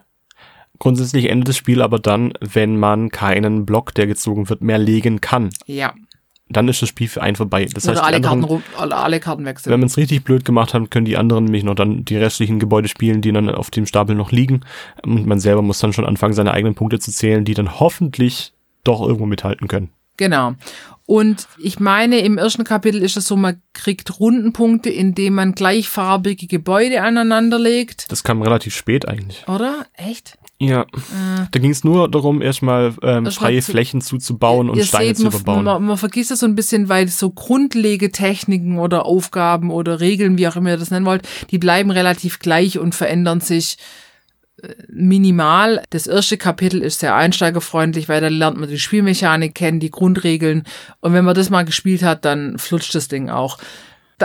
[0.79, 5.21] Grundsätzlich endet das Spiel aber dann, wenn man keinen Block, der gezogen wird, mehr legen
[5.21, 5.51] kann.
[5.67, 5.95] Ja.
[6.53, 7.67] Dann ist das Spiel für einen vorbei.
[7.73, 9.73] Das Oder heißt, alle anderen, Karten, alle, alle Karten wechseln.
[9.73, 12.59] wenn man es richtig blöd gemacht hat, können die anderen nämlich noch dann die restlichen
[12.59, 14.61] Gebäude spielen, die dann auf dem Stapel noch liegen.
[15.03, 18.53] Und man selber muss dann schon anfangen, seine eigenen Punkte zu zählen, die dann hoffentlich
[18.85, 19.91] doch irgendwo mithalten können.
[20.17, 20.55] Genau.
[21.07, 26.47] Und ich meine, im ersten Kapitel ist es so, man kriegt Rundenpunkte, indem man gleichfarbige
[26.47, 28.11] Gebäude aneinander legt.
[28.13, 29.47] Das kam relativ spät eigentlich.
[29.49, 29.87] Oder?
[29.95, 30.39] Echt?
[30.63, 30.83] Ja.
[30.83, 35.17] Äh, Da ging es nur darum, erstmal ähm, freie zu- Flächen zuzubauen und Steine seht,
[35.19, 35.65] zu man, überbauen.
[35.65, 40.49] man, man vergisst es so ein bisschen, weil so Grundlegetechniken oder Aufgaben oder Regeln, wie
[40.49, 43.77] auch immer ihr das nennen wollt, die bleiben relativ gleich und verändern sich
[44.63, 45.83] äh, minimal.
[45.91, 50.65] Das erste Kapitel ist sehr einsteigerfreundlich, weil da lernt man die Spielmechanik kennen, die Grundregeln.
[51.01, 53.59] Und wenn man das mal gespielt hat, dann flutscht das Ding auch.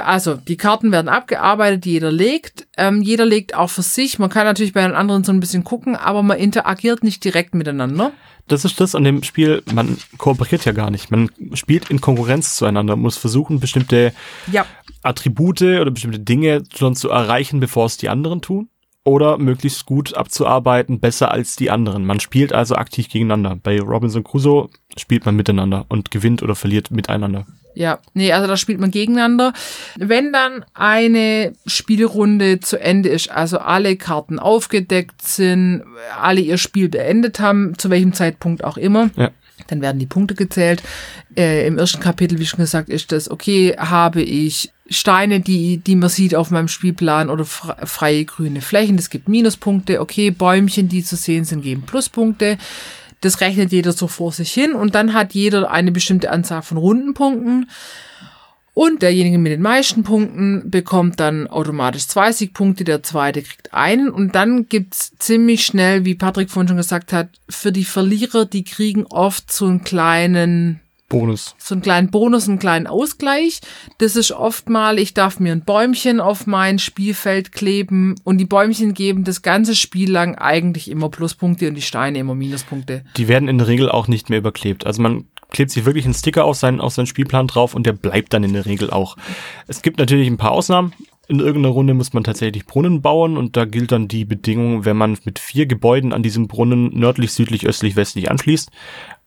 [0.05, 2.67] Also die Karten werden abgearbeitet, jeder legt.
[2.77, 4.19] Ähm, jeder legt auch für sich.
[4.19, 7.55] Man kann natürlich bei den anderen so ein bisschen gucken, aber man interagiert nicht direkt
[7.55, 8.11] miteinander.
[8.47, 11.11] Das ist das an dem Spiel, man kooperiert ja gar nicht.
[11.11, 14.13] Man spielt in Konkurrenz zueinander, muss versuchen, bestimmte
[14.51, 14.65] Ja.
[15.03, 18.69] Attribute oder bestimmte Dinge schon zu erreichen, bevor es die anderen tun.
[19.07, 22.05] Oder möglichst gut abzuarbeiten, besser als die anderen.
[22.05, 23.57] Man spielt also aktiv gegeneinander.
[23.61, 27.45] Bei Robinson Crusoe spielt man miteinander und gewinnt oder verliert miteinander.
[27.73, 29.53] Ja, nee, also da spielt man gegeneinander.
[29.97, 35.83] Wenn dann eine Spielrunde zu Ende ist, also alle Karten aufgedeckt sind,
[36.21, 39.29] alle ihr Spiel beendet haben, zu welchem Zeitpunkt auch immer, Ja.
[39.67, 40.83] dann werden die Punkte gezählt.
[41.37, 45.95] Äh, Im ersten Kapitel, wie schon gesagt, ist das, okay, habe ich Steine, die, die
[45.95, 49.99] man sieht auf meinem Spielplan oder fre- freie grüne Flächen, das gibt Minuspunkte.
[50.01, 52.57] Okay, Bäumchen, die zu sehen sind, geben Pluspunkte.
[53.21, 56.77] Das rechnet jeder so vor sich hin und dann hat jeder eine bestimmte Anzahl von
[56.77, 57.69] Rundenpunkten.
[58.73, 64.09] Und derjenige mit den meisten Punkten bekommt dann automatisch 20 Punkte, der zweite kriegt einen.
[64.11, 68.63] Und dann gibt's ziemlich schnell, wie Patrick vorhin schon gesagt hat, für die Verlierer, die
[68.63, 70.79] kriegen oft so einen kleinen
[71.09, 71.55] Bonus.
[71.57, 73.61] so einen kleinen Bonus, einen kleinen Ausgleich.
[73.97, 78.45] Das ist oft mal, ich darf mir ein Bäumchen auf mein Spielfeld kleben und die
[78.45, 83.03] Bäumchen geben das ganze Spiel lang eigentlich immer Pluspunkte und die Steine immer Minuspunkte.
[83.15, 84.85] Die werden in der Regel auch nicht mehr überklebt.
[84.85, 87.93] Also man klebt sich wirklich einen Sticker auf seinen, auf seinen Spielplan drauf und der
[87.93, 89.15] bleibt dann in der Regel auch.
[89.67, 90.93] Es gibt natürlich ein paar Ausnahmen.
[91.29, 94.95] In irgendeiner Runde muss man tatsächlich Brunnen bauen und da gilt dann die Bedingung, wenn
[94.95, 98.71] man mit vier Gebäuden an diesem Brunnen nördlich, südlich, östlich, westlich anschließt,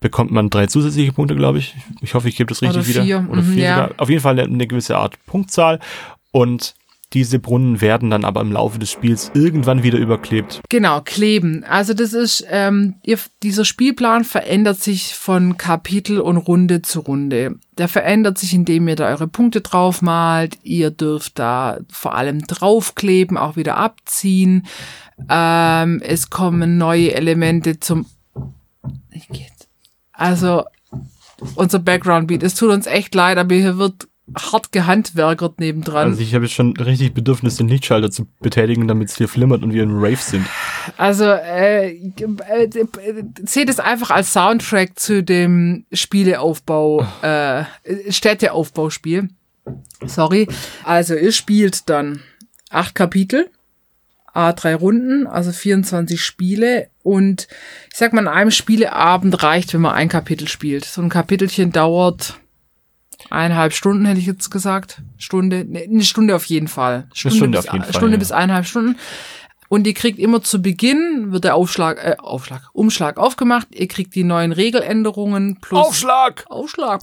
[0.00, 1.74] bekommt man drei zusätzliche Punkte, glaube ich.
[2.00, 3.02] Ich hoffe, ich gebe das richtig Oder wieder.
[3.02, 3.74] vier, Oder mhm, vier ja.
[3.74, 4.00] sogar.
[4.00, 5.78] Auf jeden Fall eine gewisse Art Punktzahl
[6.32, 6.74] und
[7.12, 10.60] diese Brunnen werden dann aber im Laufe des Spiels irgendwann wieder überklebt.
[10.68, 11.64] Genau, kleben.
[11.64, 17.56] Also das ist, ähm, ihr, dieser Spielplan verändert sich von Kapitel und Runde zu Runde.
[17.78, 20.58] Der verändert sich, indem ihr da eure Punkte draufmalt.
[20.62, 24.66] Ihr dürft da vor allem draufkleben, auch wieder abziehen.
[25.28, 28.06] Ähm, es kommen neue Elemente zum.
[30.12, 30.64] Also
[31.54, 32.42] unser Background Beat.
[32.42, 36.08] Es tut uns echt leid, aber hier wird hart gehandwerkert nebendran.
[36.08, 39.62] Also ich habe jetzt schon richtig Bedürfnis, den Lichtschalter zu betätigen, damit es hier flimmert
[39.62, 40.46] und wir in Rave sind.
[40.96, 47.64] Also äh, äh, äh, seht es einfach als Soundtrack zu dem Spieleaufbau, äh,
[48.08, 49.28] Städteaufbauspiel.
[50.06, 50.48] Sorry.
[50.84, 52.22] Also ihr spielt dann
[52.70, 53.50] acht Kapitel,
[54.34, 57.48] A3 Runden, also 24 Spiele und
[57.90, 60.84] ich sag mal, an einem Spieleabend reicht, wenn man ein Kapitel spielt.
[60.84, 62.38] So ein Kapitelchen dauert
[63.28, 65.02] eineinhalb Stunden, hätte ich jetzt gesagt.
[65.18, 67.06] Stunde, ne, eine Stunde auf jeden Fall.
[67.12, 68.18] Stunde bis, auf jeden Fall, Stunde ja.
[68.18, 68.96] bis eineinhalb Stunden.
[69.70, 73.68] Und ihr kriegt immer zu Beginn, wird der Aufschlag, äh, Aufschlag, Umschlag aufgemacht.
[73.70, 76.44] Ihr kriegt die neuen Regeländerungen plus Aufschlag!
[76.48, 77.02] Aufschlag.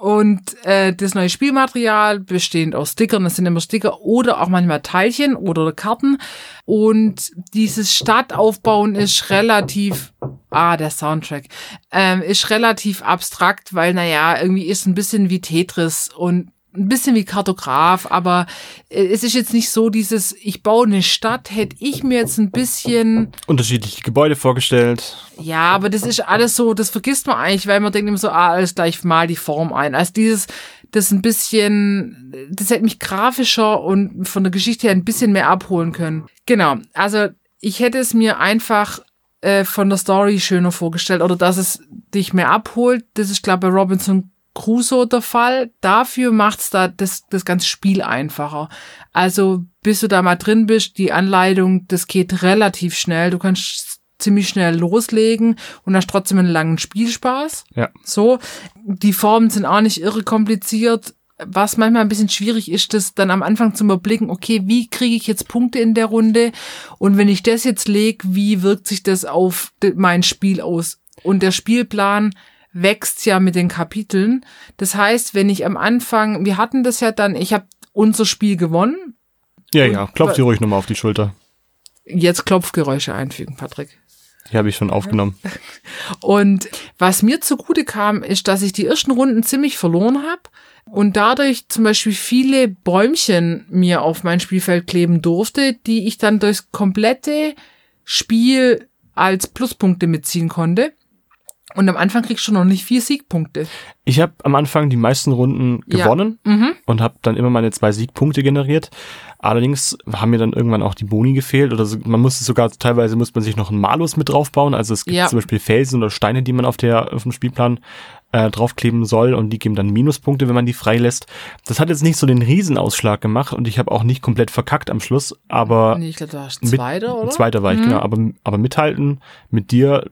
[0.00, 4.82] Und äh, das neue Spielmaterial bestehend aus Stickern, das sind immer Sticker oder auch manchmal
[4.82, 6.18] Teilchen oder Karten.
[6.64, 10.12] Und dieses Stadtaufbauen ist relativ,
[10.50, 11.44] ah, der Soundtrack,
[11.92, 17.14] ähm, ist relativ abstrakt, weil, naja, irgendwie ist ein bisschen wie Tetris und ein bisschen
[17.14, 18.46] wie Kartograf, aber
[18.88, 22.38] äh, es ist jetzt nicht so dieses, ich baue eine Stadt, hätte ich mir jetzt
[22.38, 25.16] ein bisschen Unterschiedliche Gebäude vorgestellt.
[25.40, 28.28] ja, aber das ist alles so, das vergisst man eigentlich, weil man denkt immer so,
[28.28, 29.94] ah, alles gleich mal die Form ein.
[29.94, 30.46] Also dieses,
[30.92, 35.48] das ein bisschen, das hätte mich grafischer und von der Geschichte her ein bisschen mehr
[35.48, 36.26] abholen können.
[36.46, 37.28] Genau, also
[37.60, 39.00] ich hätte es mir einfach
[39.40, 41.80] äh, von der Story schöner vorgestellt oder dass es
[42.14, 43.04] dich mehr abholt.
[43.14, 45.70] Das ist, glaube ich, bei Robinson Crusoe der Fall.
[45.80, 48.68] Dafür macht's da das, das ganze Spiel einfacher.
[49.12, 53.30] Also, bis du da mal drin bist, die Anleitung, das geht relativ schnell.
[53.30, 57.64] Du kannst ziemlich schnell loslegen und hast trotzdem einen langen Spielspaß.
[57.74, 57.88] Ja.
[58.04, 58.38] So.
[58.84, 61.14] Die Formen sind auch nicht irre kompliziert.
[61.42, 65.16] Was manchmal ein bisschen schwierig ist, das dann am Anfang zu überblicken, okay, wie kriege
[65.16, 66.52] ich jetzt Punkte in der Runde?
[66.98, 70.98] Und wenn ich das jetzt lege, wie wirkt sich das auf mein Spiel aus?
[71.22, 72.34] Und der Spielplan
[72.72, 74.44] wächst ja mit den Kapiteln.
[74.76, 78.56] Das heißt, wenn ich am Anfang, wir hatten das ja dann, ich habe unser Spiel
[78.56, 79.16] gewonnen.
[79.72, 81.34] Ja, ja, klopf dir ruhig nochmal auf die Schulter.
[82.04, 83.98] Jetzt Klopfgeräusche einfügen, Patrick.
[84.50, 85.38] Die habe ich schon aufgenommen.
[86.20, 86.68] Und
[86.98, 90.42] was mir zugute kam, ist, dass ich die ersten Runden ziemlich verloren habe
[90.90, 96.40] und dadurch zum Beispiel viele Bäumchen mir auf mein Spielfeld kleben durfte, die ich dann
[96.40, 97.54] durchs komplette
[98.04, 100.92] Spiel als Pluspunkte mitziehen konnte.
[101.76, 103.66] Und am Anfang kriegst du noch nicht vier Siegpunkte.
[104.04, 106.04] Ich habe am Anfang die meisten Runden Ja.
[106.04, 106.72] gewonnen Mhm.
[106.86, 108.90] und habe dann immer meine zwei Siegpunkte generiert.
[109.38, 113.16] Allerdings haben mir dann irgendwann auch die Boni gefehlt oder so, man musste sogar teilweise
[113.16, 114.74] muss man sich noch einen Malus mit draufbauen.
[114.74, 115.28] Also es gibt Ja.
[115.28, 117.80] zum Beispiel Felsen oder Steine, die man auf der auf dem Spielplan
[118.32, 121.26] äh, draufkleben soll und die geben dann Minuspunkte, wenn man die freilässt.
[121.66, 124.88] Das hat jetzt nicht so den Riesenausschlag gemacht und ich habe auch nicht komplett verkackt
[124.88, 127.30] am Schluss, aber Nee, ich glaube, du warst mit- Zweiter, oder?
[127.30, 127.84] Zweiter war ich, Mhm.
[127.84, 127.98] genau.
[127.98, 129.18] Aber, aber mithalten
[129.50, 130.08] mit dir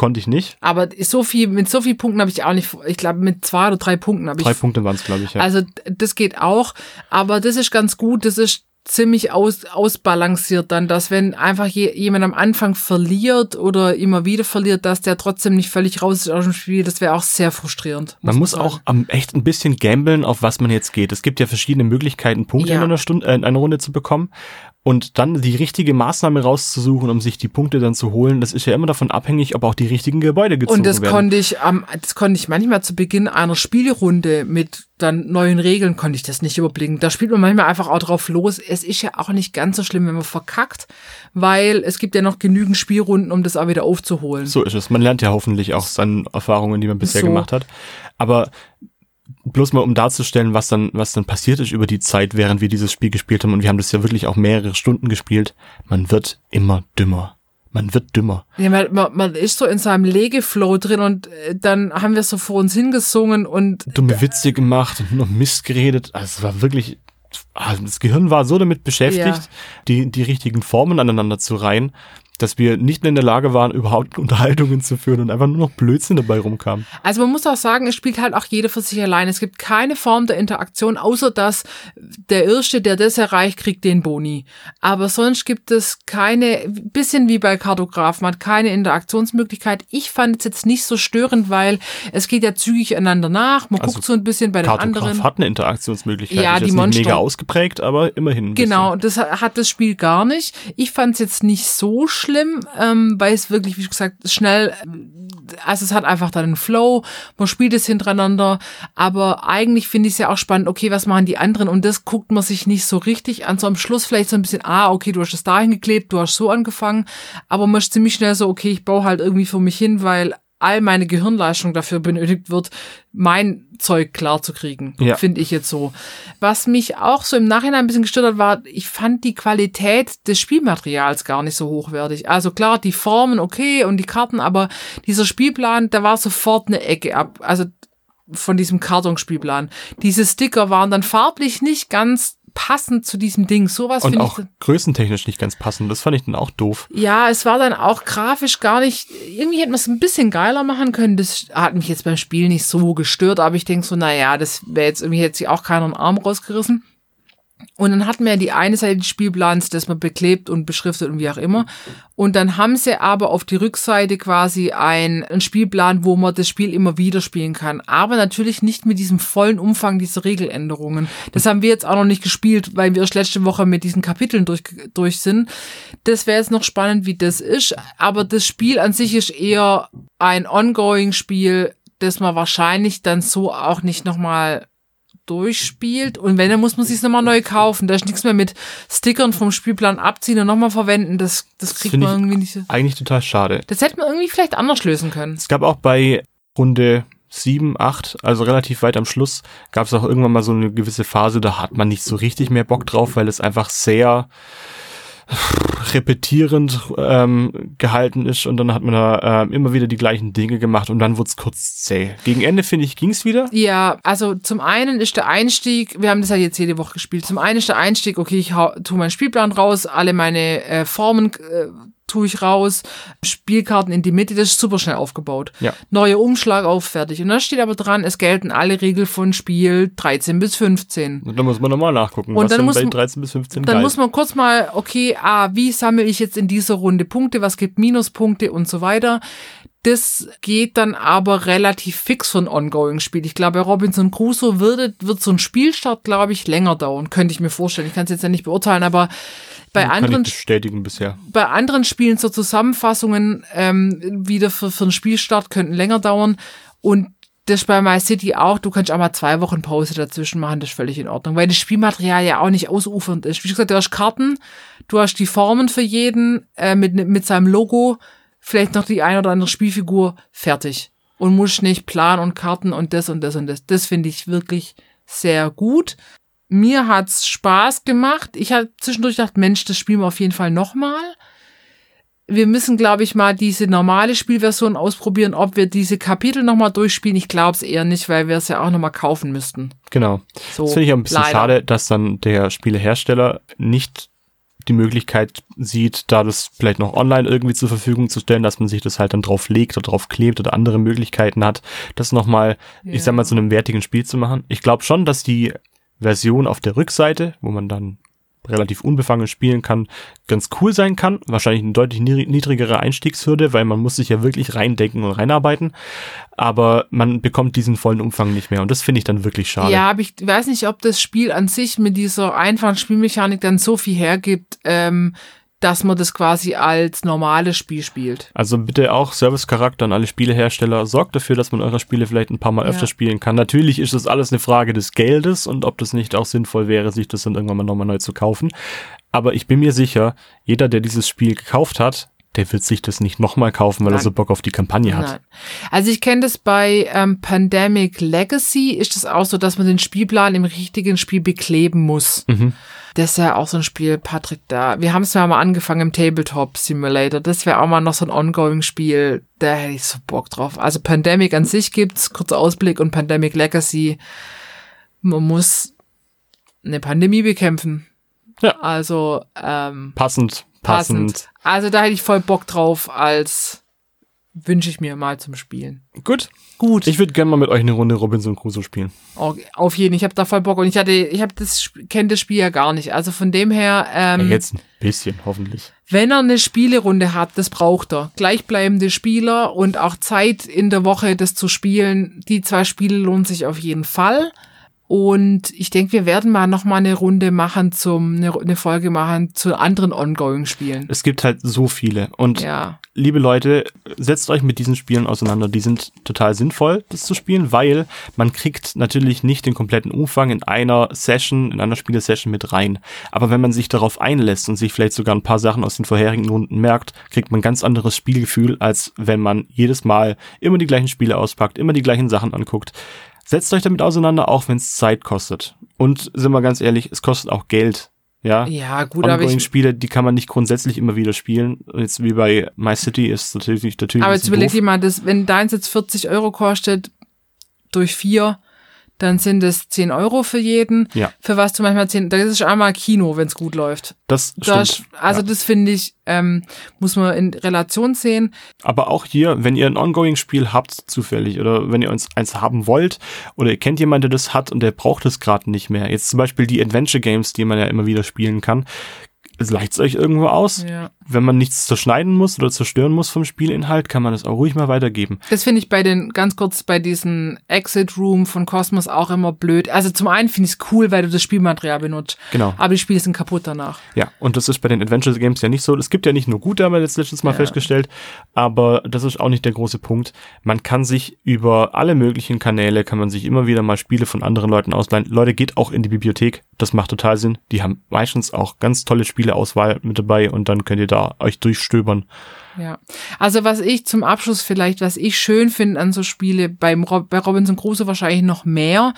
[0.00, 0.56] konnte ich nicht.
[0.62, 3.66] Aber so viel, mit so vielen Punkten habe ich auch nicht, ich glaube, mit zwei
[3.66, 5.34] oder drei Punkten habe ich Drei Punkte waren es, glaube ich.
[5.34, 5.42] Ja.
[5.42, 6.72] Also das geht auch,
[7.10, 11.92] aber das ist ganz gut, das ist ziemlich aus, ausbalanciert dann, dass wenn einfach je,
[11.94, 16.30] jemand am Anfang verliert oder immer wieder verliert, dass der trotzdem nicht völlig raus ist
[16.30, 18.16] aus dem Spiel, das wäre auch sehr frustrierend.
[18.22, 18.62] Man muss sagen.
[18.64, 21.12] auch am echt ein bisschen gamblen, auf was man jetzt geht.
[21.12, 22.76] Es gibt ja verschiedene Möglichkeiten, Punkte Ja.
[22.78, 24.30] in einer Stunde, äh, in einer Runde zu bekommen.
[24.82, 28.64] Und dann die richtige Maßnahme rauszusuchen, um sich die Punkte dann zu holen, das ist
[28.64, 31.12] ja immer davon abhängig, ob auch die richtigen Gebäude gezogen Und das werden.
[31.12, 35.96] konnte ich am, das konnte ich manchmal zu Beginn einer Spielrunde mit dann neuen Regeln
[35.96, 36.98] konnte ich das nicht überblicken.
[36.98, 38.58] Da spielt man manchmal einfach auch drauf los.
[38.58, 40.86] Es ist ja auch nicht ganz so schlimm, wenn man verkackt,
[41.34, 44.46] weil es gibt ja noch genügend Spielrunden, um das auch wieder aufzuholen.
[44.46, 44.90] So ist es.
[44.90, 47.26] Man lernt ja hoffentlich auch seine Erfahrungen, die man bisher So.
[47.26, 47.66] gemacht hat.
[48.18, 48.50] Aber
[49.44, 52.68] bloß mal um darzustellen, was dann, was dann passiert ist über die Zeit, während wir
[52.68, 55.54] dieses Spiel gespielt haben, und wir haben das ja wirklich auch mehrere Stunden gespielt,
[55.86, 57.36] man wird immer dümmer.
[57.72, 58.46] Man wird dümmer.
[58.56, 62.36] Ja, man, man, ist so in seinem Legeflow drin und äh, dann haben wir so
[62.36, 66.10] vor uns hingesungen und dumme Witze gemacht und nur Mist geredet.
[66.12, 66.98] Also es war wirklich,
[67.54, 69.40] ah, das Gehirn war so damit beschäftigt, Ja.
[69.86, 71.92] die, die richtigen Formen aneinander zu reihen,
[72.42, 75.56] dass wir nicht mehr in der Lage waren, überhaupt Unterhaltungen zu führen und einfach nur
[75.58, 76.84] noch Blödsinn dabei rumkam.
[77.02, 79.28] Also man muss auch sagen, es spielt halt auch jeder für sich allein.
[79.28, 81.64] Es gibt keine Form der Interaktion, außer dass
[81.96, 84.44] der Erste, der das erreicht, kriegt den Boni.
[84.80, 89.84] Aber sonst gibt es keine, bisschen wie bei Kartografen, man hat keine Interaktionsmöglichkeit.
[89.90, 91.78] Ich fand es jetzt nicht so störend, weil
[92.12, 93.70] es geht ja zügig einander nach.
[93.70, 95.22] Man Also guckt so ein bisschen bei den Kartograf anderen.
[95.24, 96.42] hat eine Interaktionsmöglichkeit.
[96.42, 98.54] Ja, ist die nicht Monster- mega ausgeprägt, aber immerhin.
[98.54, 100.54] Genau, das hat das Spiel gar nicht.
[100.76, 102.29] Ich fand es jetzt nicht so schlimm,
[102.78, 104.74] ähm, weil es wirklich, wie gesagt, schnell,
[105.64, 107.04] also es hat einfach dann einen Flow,
[107.38, 108.58] man spielt es hintereinander,
[108.94, 111.68] aber eigentlich finde ich es ja auch spannend, okay, was machen die anderen?
[111.68, 114.42] Und das guckt man sich nicht so richtig an, so am Schluss vielleicht so ein
[114.42, 117.06] bisschen, ah, okay, du hast es dahin geklebt, du hast so angefangen,
[117.48, 120.34] aber man ist ziemlich schnell so, okay, ich baue halt irgendwie für mich hin, weil
[120.60, 122.70] all meine Gehirnleistung dafür benötigt wird,
[123.12, 125.16] mein Zeug klar zu kriegen, Ja.
[125.16, 125.92] finde ich jetzt so.
[126.38, 130.26] Was mich auch so im Nachhinein ein bisschen gestört hat, war, ich fand die Qualität
[130.28, 132.28] des Spielmaterials gar nicht so hochwertig.
[132.28, 134.68] Also klar, die Formen okay und die Karten, aber
[135.06, 137.38] dieser Spielplan, da war sofort eine Ecke ab.
[137.42, 137.64] Also
[138.32, 139.70] von diesem Kartonspielplan.
[140.02, 143.68] Diese Sticker waren dann farblich nicht ganz passend zu diesem Ding.
[143.68, 144.46] Sowas finde auch ich.
[144.60, 145.90] größentechnisch nicht ganz passend.
[145.90, 146.88] Das fand ich dann auch doof.
[146.92, 150.64] Ja, es war dann auch grafisch gar nicht, irgendwie hätte man es ein bisschen geiler
[150.64, 151.16] machen können.
[151.16, 154.62] Das hat mich jetzt beim Spiel nicht so gestört, aber ich denke so, naja, das
[154.66, 156.84] wäre jetzt irgendwie, hätte sich auch keiner einen Arm rausgerissen.
[157.76, 161.08] Und dann hatten wir ja die eine Seite des Spielplans, das man beklebt und beschriftet
[161.08, 161.64] und wie auch immer.
[162.14, 166.48] Und dann haben sie aber auf die Rückseite quasi ein, einen Spielplan, wo man das
[166.48, 167.80] Spiel immer wieder spielen kann.
[167.82, 171.08] Aber natürlich nicht mit diesem vollen Umfang dieser Regeländerungen.
[171.32, 174.02] Das haben wir jetzt auch noch nicht gespielt, weil wir erst letzte Woche mit diesen
[174.02, 175.48] Kapiteln durch, durch sind.
[176.04, 177.74] Das wäre jetzt noch spannend, wie das ist.
[177.96, 179.88] Aber das Spiel an sich ist eher
[180.18, 184.66] ein Ongoing-Spiel, das man wahrscheinlich dann so auch nicht nochmal
[185.26, 187.86] durchspielt und wenn, dann muss man sich nochmal neu kaufen.
[187.86, 188.54] Da ist nichts mehr mit
[188.90, 191.18] Stickern vom Spielplan abziehen und nochmal verwenden.
[191.18, 192.62] Das, das kriegt finde man irgendwie nicht so.
[192.68, 193.60] Eigentlich total schade.
[193.66, 195.34] Das hätte man irgendwie vielleicht anders lösen können.
[195.34, 196.22] Es gab auch bei
[196.58, 200.72] Runde 7, 8, also relativ weit am Schluss, gab es auch irgendwann mal so eine
[200.72, 204.28] gewisse Phase, da hat man nicht so richtig mehr Bock drauf, weil es einfach sehr
[205.92, 210.58] repetierend ähm, gehalten ist und dann hat man da ähm, immer wieder die gleichen Dinge
[210.58, 212.10] gemacht und dann wurde es kurz zäh.
[212.24, 213.48] Gegen Ende, finde ich, ging es wieder.
[213.52, 217.26] Ja, also zum einen ist der Einstieg, wir haben das ja jetzt jede Woche gespielt,
[217.26, 220.84] zum einen ist der Einstieg, okay, ich hau, tu meinen Spielplan raus, alle meine äh,
[220.84, 221.66] Formen äh,
[222.10, 222.82] tue ich raus,
[223.24, 225.52] Spielkarten in die Mitte, das ist super schnell aufgebaut.
[225.60, 225.72] Ja.
[225.90, 227.22] Neuer Umschlag auf, fertig.
[227.22, 231.22] Und da steht aber dran, es gelten alle Regeln von Spiel 13 bis 15.
[231.22, 233.32] Und dann muss man nochmal nachgucken, Und was dann dann muss bei man- 13 bis
[233.32, 233.82] 15 Dann galt.
[233.84, 237.56] muss man kurz mal, okay, ah, wie sammle ich jetzt in dieser Runde Punkte, was
[237.56, 239.20] gibt Minuspunkte und so weiter.
[239.82, 243.24] Das geht dann aber relativ fix für ein Ongoing-Spiel.
[243.24, 247.08] Ich glaube, bei Robinson Crusoe wird, wird so ein Spielstart, glaube ich, länger dauern.
[247.08, 247.88] Könnte ich mir vorstellen.
[247.88, 249.08] Ich kann es jetzt ja nicht beurteilen, aber
[249.72, 251.16] bei Kann anderen, bestätigen bisher.
[251.30, 256.36] bei anderen Spielen so Zusammenfassungen ähm, wieder für, für einen Spielstart könnten länger dauern.
[256.82, 257.14] Und
[257.46, 258.58] das bei My City auch.
[258.58, 260.60] Du kannst auch mal zwei Wochen Pause dazwischen machen.
[260.60, 263.44] Das ist völlig in Ordnung, weil das Spielmaterial ja auch nicht ausufernd ist.
[263.44, 264.38] Wie gesagt, du hast Karten,
[264.88, 267.98] du hast die Formen für jeden äh, mit, mit seinem Logo.
[268.50, 270.90] Vielleicht noch die ein oder andere Spielfigur, fertig.
[271.18, 273.66] Und muss nicht planen und Karten und das und das und das.
[273.66, 274.74] Das finde ich wirklich
[275.06, 275.96] sehr gut.
[276.48, 278.30] Mir hat's Spaß gemacht.
[278.34, 281.14] Ich habe zwischendurch gedacht, Mensch, das spielen wir auf jeden Fall nochmal.
[282.26, 287.16] Wir müssen, glaube ich, mal diese normale Spielversion ausprobieren, ob wir diese Kapitel nochmal durchspielen.
[287.16, 289.74] Ich glaube es eher nicht, weil wir es ja auch nochmal kaufen müssten.
[289.90, 290.22] Genau.
[290.52, 291.30] So, das finde ich auch ein bisschen leider.
[291.30, 294.09] schade, dass dann der Spielehersteller nicht
[294.70, 298.68] die Möglichkeit sieht, da das vielleicht noch online irgendwie zur Verfügung zu stellen, dass man
[298.68, 301.60] sich das halt dann drauf legt oder drauf klebt oder andere Möglichkeiten hat,
[301.96, 304.44] das nochmal, ich sag mal, zu einem wertigen Spiel zu machen.
[304.48, 305.52] Ich glaube schon, dass die
[305.98, 307.98] Version auf der Rückseite, wo man dann
[308.48, 309.88] relativ unbefangen spielen kann,
[310.26, 311.20] ganz cool sein kann.
[311.26, 315.72] Wahrscheinlich eine deutlich niedri- niedrigere Einstiegshürde, weil man muss sich ja wirklich reindenken und reinarbeiten.
[316.36, 318.62] Aber man bekommt diesen vollen Umfang nicht mehr.
[318.62, 319.72] Und das finde ich dann wirklich schade.
[319.72, 323.58] Ja, aber ich weiß nicht, ob das Spiel an sich mit dieser einfachen Spielmechanik dann
[323.58, 325.14] so viel hergibt, ähm,
[325.60, 328.30] dass man das quasi als normales Spiel spielt.
[328.34, 330.86] Also bitte auch Servicecharakter an alle Spielehersteller.
[330.86, 332.70] Sorgt dafür, dass man eure Spiele vielleicht ein paar Mal Ja.
[332.70, 333.36] öfter spielen kann.
[333.36, 336.90] Natürlich ist das alles eine Frage des Geldes und ob das nicht auch sinnvoll wäre,
[336.92, 338.48] sich das dann irgendwann mal nochmal neu zu kaufen.
[339.12, 343.00] Aber ich bin mir sicher, jeder, der dieses Spiel gekauft hat, der wird sich das
[343.00, 344.04] nicht nochmal kaufen, weil er Nein.
[344.04, 345.06] so Bock auf die Kampagne hat.
[345.06, 345.18] Nein.
[345.70, 349.80] Also ich kenne das bei ähm, Pandemic Legacy, ist das auch so, dass man den
[349.80, 352.24] Spielplan im richtigen Spiel bekleben muss.
[352.28, 352.52] Mhm.
[352.94, 354.80] Das ist ja auch so ein Spiel, Patrick, da.
[354.80, 357.20] Wir haben es ja mal angefangen im Tabletop Simulator.
[357.20, 359.24] Das wäre auch mal noch so ein Ongoing-Spiel.
[359.38, 360.58] Da hätte ich so Bock drauf.
[360.58, 363.98] Also Pandemic an sich gibt's, kurzer Ausblick und Pandemic Legacy.
[365.02, 365.74] Man muss
[366.64, 367.86] eine Pandemie bekämpfen.
[368.42, 368.58] Ja.
[368.60, 371.12] Also, ähm, Passend, passend.
[371.12, 371.28] passend.
[371.42, 373.62] Also da hätte ich voll Bock drauf, als
[374.32, 375.82] wünsche ich mir mal zum Spielen.
[376.04, 376.28] Gut.
[376.56, 376.86] Gut.
[376.86, 378.92] Ich würde gerne mal mit euch eine Runde Robinson Crusoe spielen.
[379.16, 382.10] Oh, auf jeden, ich habe da voll Bock und ich hatte, ich habe das kenne
[382.10, 382.92] das Spiel ja gar nicht.
[382.94, 385.72] Also von dem her, ähm, Ja, jetzt ein bisschen, hoffentlich.
[385.88, 388.12] wenn er eine Spielerunde hat, das braucht er.
[388.16, 392.20] Gleichbleibende Spieler und auch Zeit in der Woche, das zu spielen.
[392.28, 394.30] Die zwei Spiele lohnen sich auf jeden Fall.
[394.90, 398.90] Und ich denke, wir werden mal noch mal eine Runde machen zum, eine, eine Folge
[398.90, 400.86] machen zu anderen Ongoing-Spielen.
[400.88, 402.08] Es gibt halt so viele.
[402.16, 402.80] Und Ja.
[402.94, 403.66] liebe Leute,
[403.98, 405.46] setzt euch mit diesen Spielen auseinander.
[405.46, 407.86] Die sind total sinnvoll, das zu spielen, weil
[408.16, 412.80] man kriegt natürlich nicht den kompletten Umfang in einer Session, in einer Spielesession mit rein.
[413.12, 415.84] Aber wenn man sich darauf einlässt und sich vielleicht sogar ein paar Sachen aus den
[415.84, 420.58] vorherigen Runden merkt, kriegt man ein ganz anderes Spielgefühl, als wenn man jedes Mal immer
[420.58, 422.72] die gleichen Spiele auspackt, immer die gleichen Sachen anguckt.
[423.30, 425.54] Setzt euch damit auseinander, auch wenn es Zeit kostet.
[425.76, 427.92] Und sind wir ganz ehrlich, es kostet auch Geld.
[428.24, 431.60] Ja, Ja, gut, aber ich, Ongoing-Spiele, die kann man nicht grundsätzlich immer wieder spielen.
[431.72, 435.26] Jetzt wie bei My City ist natürlich natürlich Aber jetzt überleg dir mal, das, wenn
[435.26, 436.90] deins jetzt 40 Euro kostet,
[437.70, 438.40] durch vier,
[439.00, 440.86] dann sind es 10 Euro für jeden.
[440.92, 441.12] Ja.
[441.20, 443.96] Für was du manchmal 10, das ist einmal Kino, wenn es gut läuft.
[444.06, 444.88] Das Das, stimmt.
[445.00, 445.26] also ja.
[445.26, 446.42] das finde ich, ähm,
[446.80, 448.34] muss man in Relation sehen.
[448.62, 452.66] Aber auch hier, wenn ihr ein Ongoing-Spiel habt, zufällig, oder wenn ihr uns eins haben
[452.66, 452.98] wollt,
[453.36, 455.90] oder ihr kennt jemanden, der das hat und der braucht es gerade nicht mehr.
[455.90, 458.66] Jetzt zum Beispiel die Adventure Games, die man ja immer wieder spielen kann.
[459.38, 460.66] Leicht es euch irgendwo aus.
[460.68, 460.90] Ja.
[461.12, 464.54] Wenn man nichts zerschneiden muss oder zerstören muss vom Spielinhalt, kann man das auch ruhig
[464.54, 465.18] mal weitergeben.
[465.30, 469.32] Das finde ich bei den, ganz kurz bei diesen Exit Room von Cosmos auch immer
[469.32, 469.68] blöd.
[469.68, 472.18] Also zum einen finde ich es cool, weil du das Spielmaterial benutzt.
[472.32, 472.54] Genau.
[472.56, 473.78] Aber die Spiele sind kaputt danach.
[473.94, 475.76] Ja, und das ist bei den Adventure Games ja nicht so.
[475.76, 477.36] Es gibt ja nicht nur gute, haben wir jetzt letztes Mal Ja.
[477.36, 477.88] festgestellt,
[478.34, 480.12] aber das ist auch nicht der große Punkt.
[480.42, 484.22] Man kann sich über alle möglichen Kanäle, kann man sich immer wieder mal Spiele von
[484.22, 485.06] anderen Leuten ausleihen.
[485.08, 486.42] Leute, geht auch in die Bibliothek.
[486.58, 487.38] Das macht total Sinn.
[487.52, 491.38] Die haben meistens auch ganz tolle Spieleauswahl mit dabei und dann könnt ihr da euch
[491.40, 492.04] durchstöbern.
[492.58, 492.78] Ja.
[493.18, 497.08] Also was ich zum Abschluss vielleicht, was ich schön finde an so Spiele, beim Rob,
[497.08, 498.94] bei Robinson Crusoe wahrscheinlich noch mehr.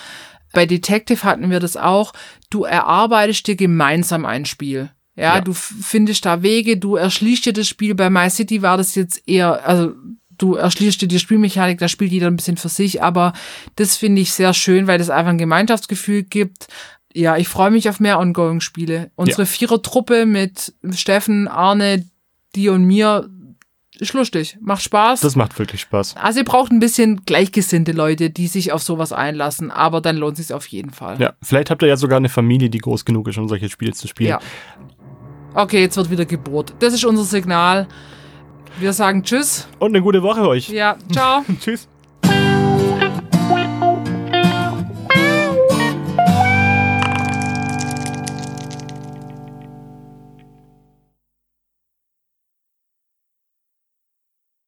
[0.53, 2.13] Bei Detective hatten wir das auch.
[2.51, 4.91] Du erarbeitest dir gemeinsam ein Spiel.
[5.15, 5.41] Ja, Ja.
[5.41, 7.95] du findest da Wege, du erschließt dir das Spiel.
[7.95, 9.93] Bei My City war das jetzt eher, also
[10.39, 13.33] du erschließt dir die Spielmechanik, da spielt jeder ein bisschen für sich, aber
[13.77, 16.67] das finde ich sehr schön, weil das einfach ein Gemeinschaftsgefühl gibt.
[17.15, 19.11] Ja, ich freue mich auf mehr Ongoing-Spiele.
[19.17, 22.05] Unsere Vierer-Truppe mit Steffen, Arne,
[22.55, 23.29] dir und mir
[23.99, 25.21] ist lustig, macht Spaß.
[25.21, 26.17] Das macht wirklich Spaß.
[26.17, 30.39] also ihr braucht ein bisschen gleichgesinnte Leute, die sich auf sowas einlassen, aber dann lohnt
[30.39, 31.21] es sich auf jeden Fall.
[31.21, 33.93] Ja, vielleicht habt ihr ja sogar eine Familie, die groß genug ist, um solche Spiele
[33.93, 34.31] zu spielen.
[34.31, 34.41] Ja.
[35.55, 36.75] Okay, jetzt wird wieder Geburt.
[36.81, 37.87] Das ist unser Signal.
[38.81, 39.69] Wir sagen Tschüss.
[39.79, 40.69] Und eine gute Woche euch.
[40.71, 41.45] Ja, ciao.
[41.61, 41.89] Tschüss.